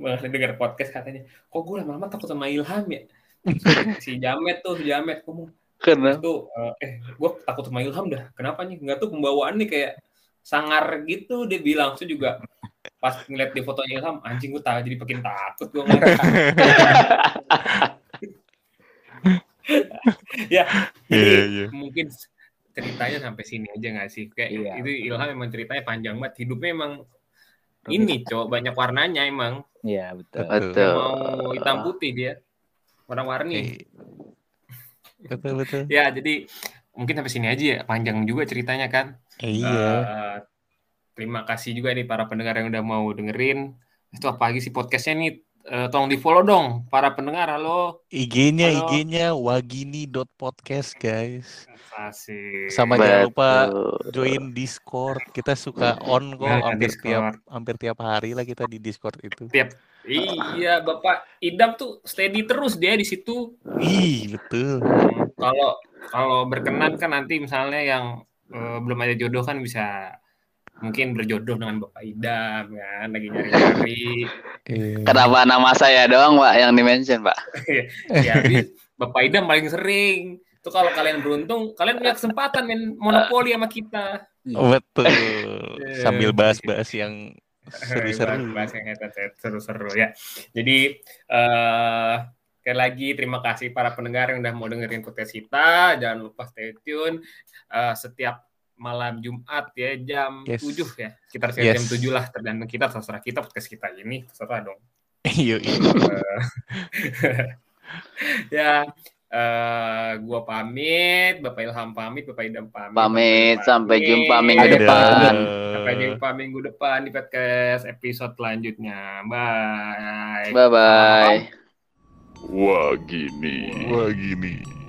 [0.00, 3.02] dengar podcast katanya, kok gue lama-lama takut sama Ilham ya?
[4.04, 5.48] si Jamet tuh, Jamet ngomong,
[5.80, 8.28] Karena tuh, eh, gue takut sama Ilham dah.
[8.36, 8.76] Kenapa nih?
[8.80, 9.96] Enggak tuh pembawaannya kayak
[10.44, 11.96] sangar gitu dia bilang.
[11.96, 12.40] Itu juga
[13.00, 15.82] pas ngeliat di fotonya Ilham, anjing gue tahu jadi makin takut gue
[20.50, 20.64] ya, Iya,
[21.08, 21.66] jadi iya.
[21.72, 22.10] mungkin
[22.70, 24.24] ceritanya sampai sini aja nggak sih?
[24.32, 24.72] Kayak Iya.
[24.84, 26.44] itu Ilham emang ceritanya panjang banget.
[26.44, 26.92] Hidupnya emang
[27.88, 29.64] ini cowok banyak warnanya emang.
[29.80, 30.44] Iya betul.
[30.44, 30.92] Betul.
[31.40, 32.32] Mau hitam putih dia.
[33.08, 33.88] Warna-warni.
[35.24, 35.88] Betul, betul.
[35.88, 36.44] Ya, jadi
[36.92, 37.78] mungkin sampai sini aja ya.
[37.88, 39.16] Panjang juga ceritanya kan.
[39.40, 39.80] Eh, Iya.
[40.04, 40.36] Eh,
[41.16, 43.72] terima kasih juga nih para pendengar yang udah mau dengerin.
[44.12, 45.32] Itu apa lagi sih podcastnya nih?
[45.60, 47.52] Eh, tolong di follow dong para pendengar.
[47.52, 48.00] Halo.
[48.08, 48.80] IG-nya, Halo.
[48.88, 51.68] IG-nya wagini.podcast, guys.
[51.92, 52.72] Asik.
[52.72, 53.92] Sama jangan lupa Betul.
[54.08, 55.20] join Discord.
[55.36, 57.04] Kita suka on kok Nah, hampir Discord.
[57.04, 59.52] tiap hampir tiap hari lah kita di Discord itu.
[60.08, 63.52] Iya, Bapak Idam tuh steady terus dia di situ.
[63.76, 64.80] Ih, betul.
[65.36, 65.76] Kalau
[66.08, 68.04] kalau berkenan kan nanti misalnya yang
[68.48, 70.16] eh, belum ada jodoh kan bisa
[70.80, 74.04] mungkin berjodoh dengan Bapak Idam kan lagi nyari-nyari.
[74.66, 77.38] Eh, Kenapa nama saya doang, Pak, yang di-mention, Pak?
[78.26, 80.20] ya, habis Bapak Idam paling sering.
[80.60, 84.28] Itu kalau kalian beruntung, kalian punya kesempatan main monopoli sama kita.
[84.44, 85.08] betul.
[85.80, 86.00] Iya.
[86.04, 87.32] Sambil bahas-bahas yang
[87.70, 88.52] seru-seru.
[88.52, 88.86] Bahas yang
[89.40, 90.12] seru-seru ya.
[90.52, 92.16] Jadi eh
[92.60, 95.96] sekali lagi terima kasih para pendengar yang udah mau dengerin podcast kita.
[95.96, 97.24] Jangan lupa stay tune.
[97.72, 98.49] Eh, setiap
[98.80, 100.64] malam Jumat ya jam Yes.
[100.64, 101.10] 7 ya.
[101.28, 101.92] Sekitar sekitar jam Yes.
[101.92, 104.80] 7 lah tergantung kita terserah kita podcast kita ini terserah dong.
[105.20, 105.76] Iya, iya.
[108.48, 108.72] ya
[109.30, 112.96] eh gua pamit, Bapak Ilham pamit, Bapak Idam pamit.
[112.96, 114.08] Pamit, Bapak sampai pamit.
[114.08, 115.34] jumpa minggu depan.
[115.70, 119.22] Sampai jumpa minggu depan di podcast episode selanjutnya.
[119.28, 120.50] Bye.
[120.50, 121.38] Bye bye.
[122.48, 123.86] Wah gini.
[123.86, 124.79] Wah gini.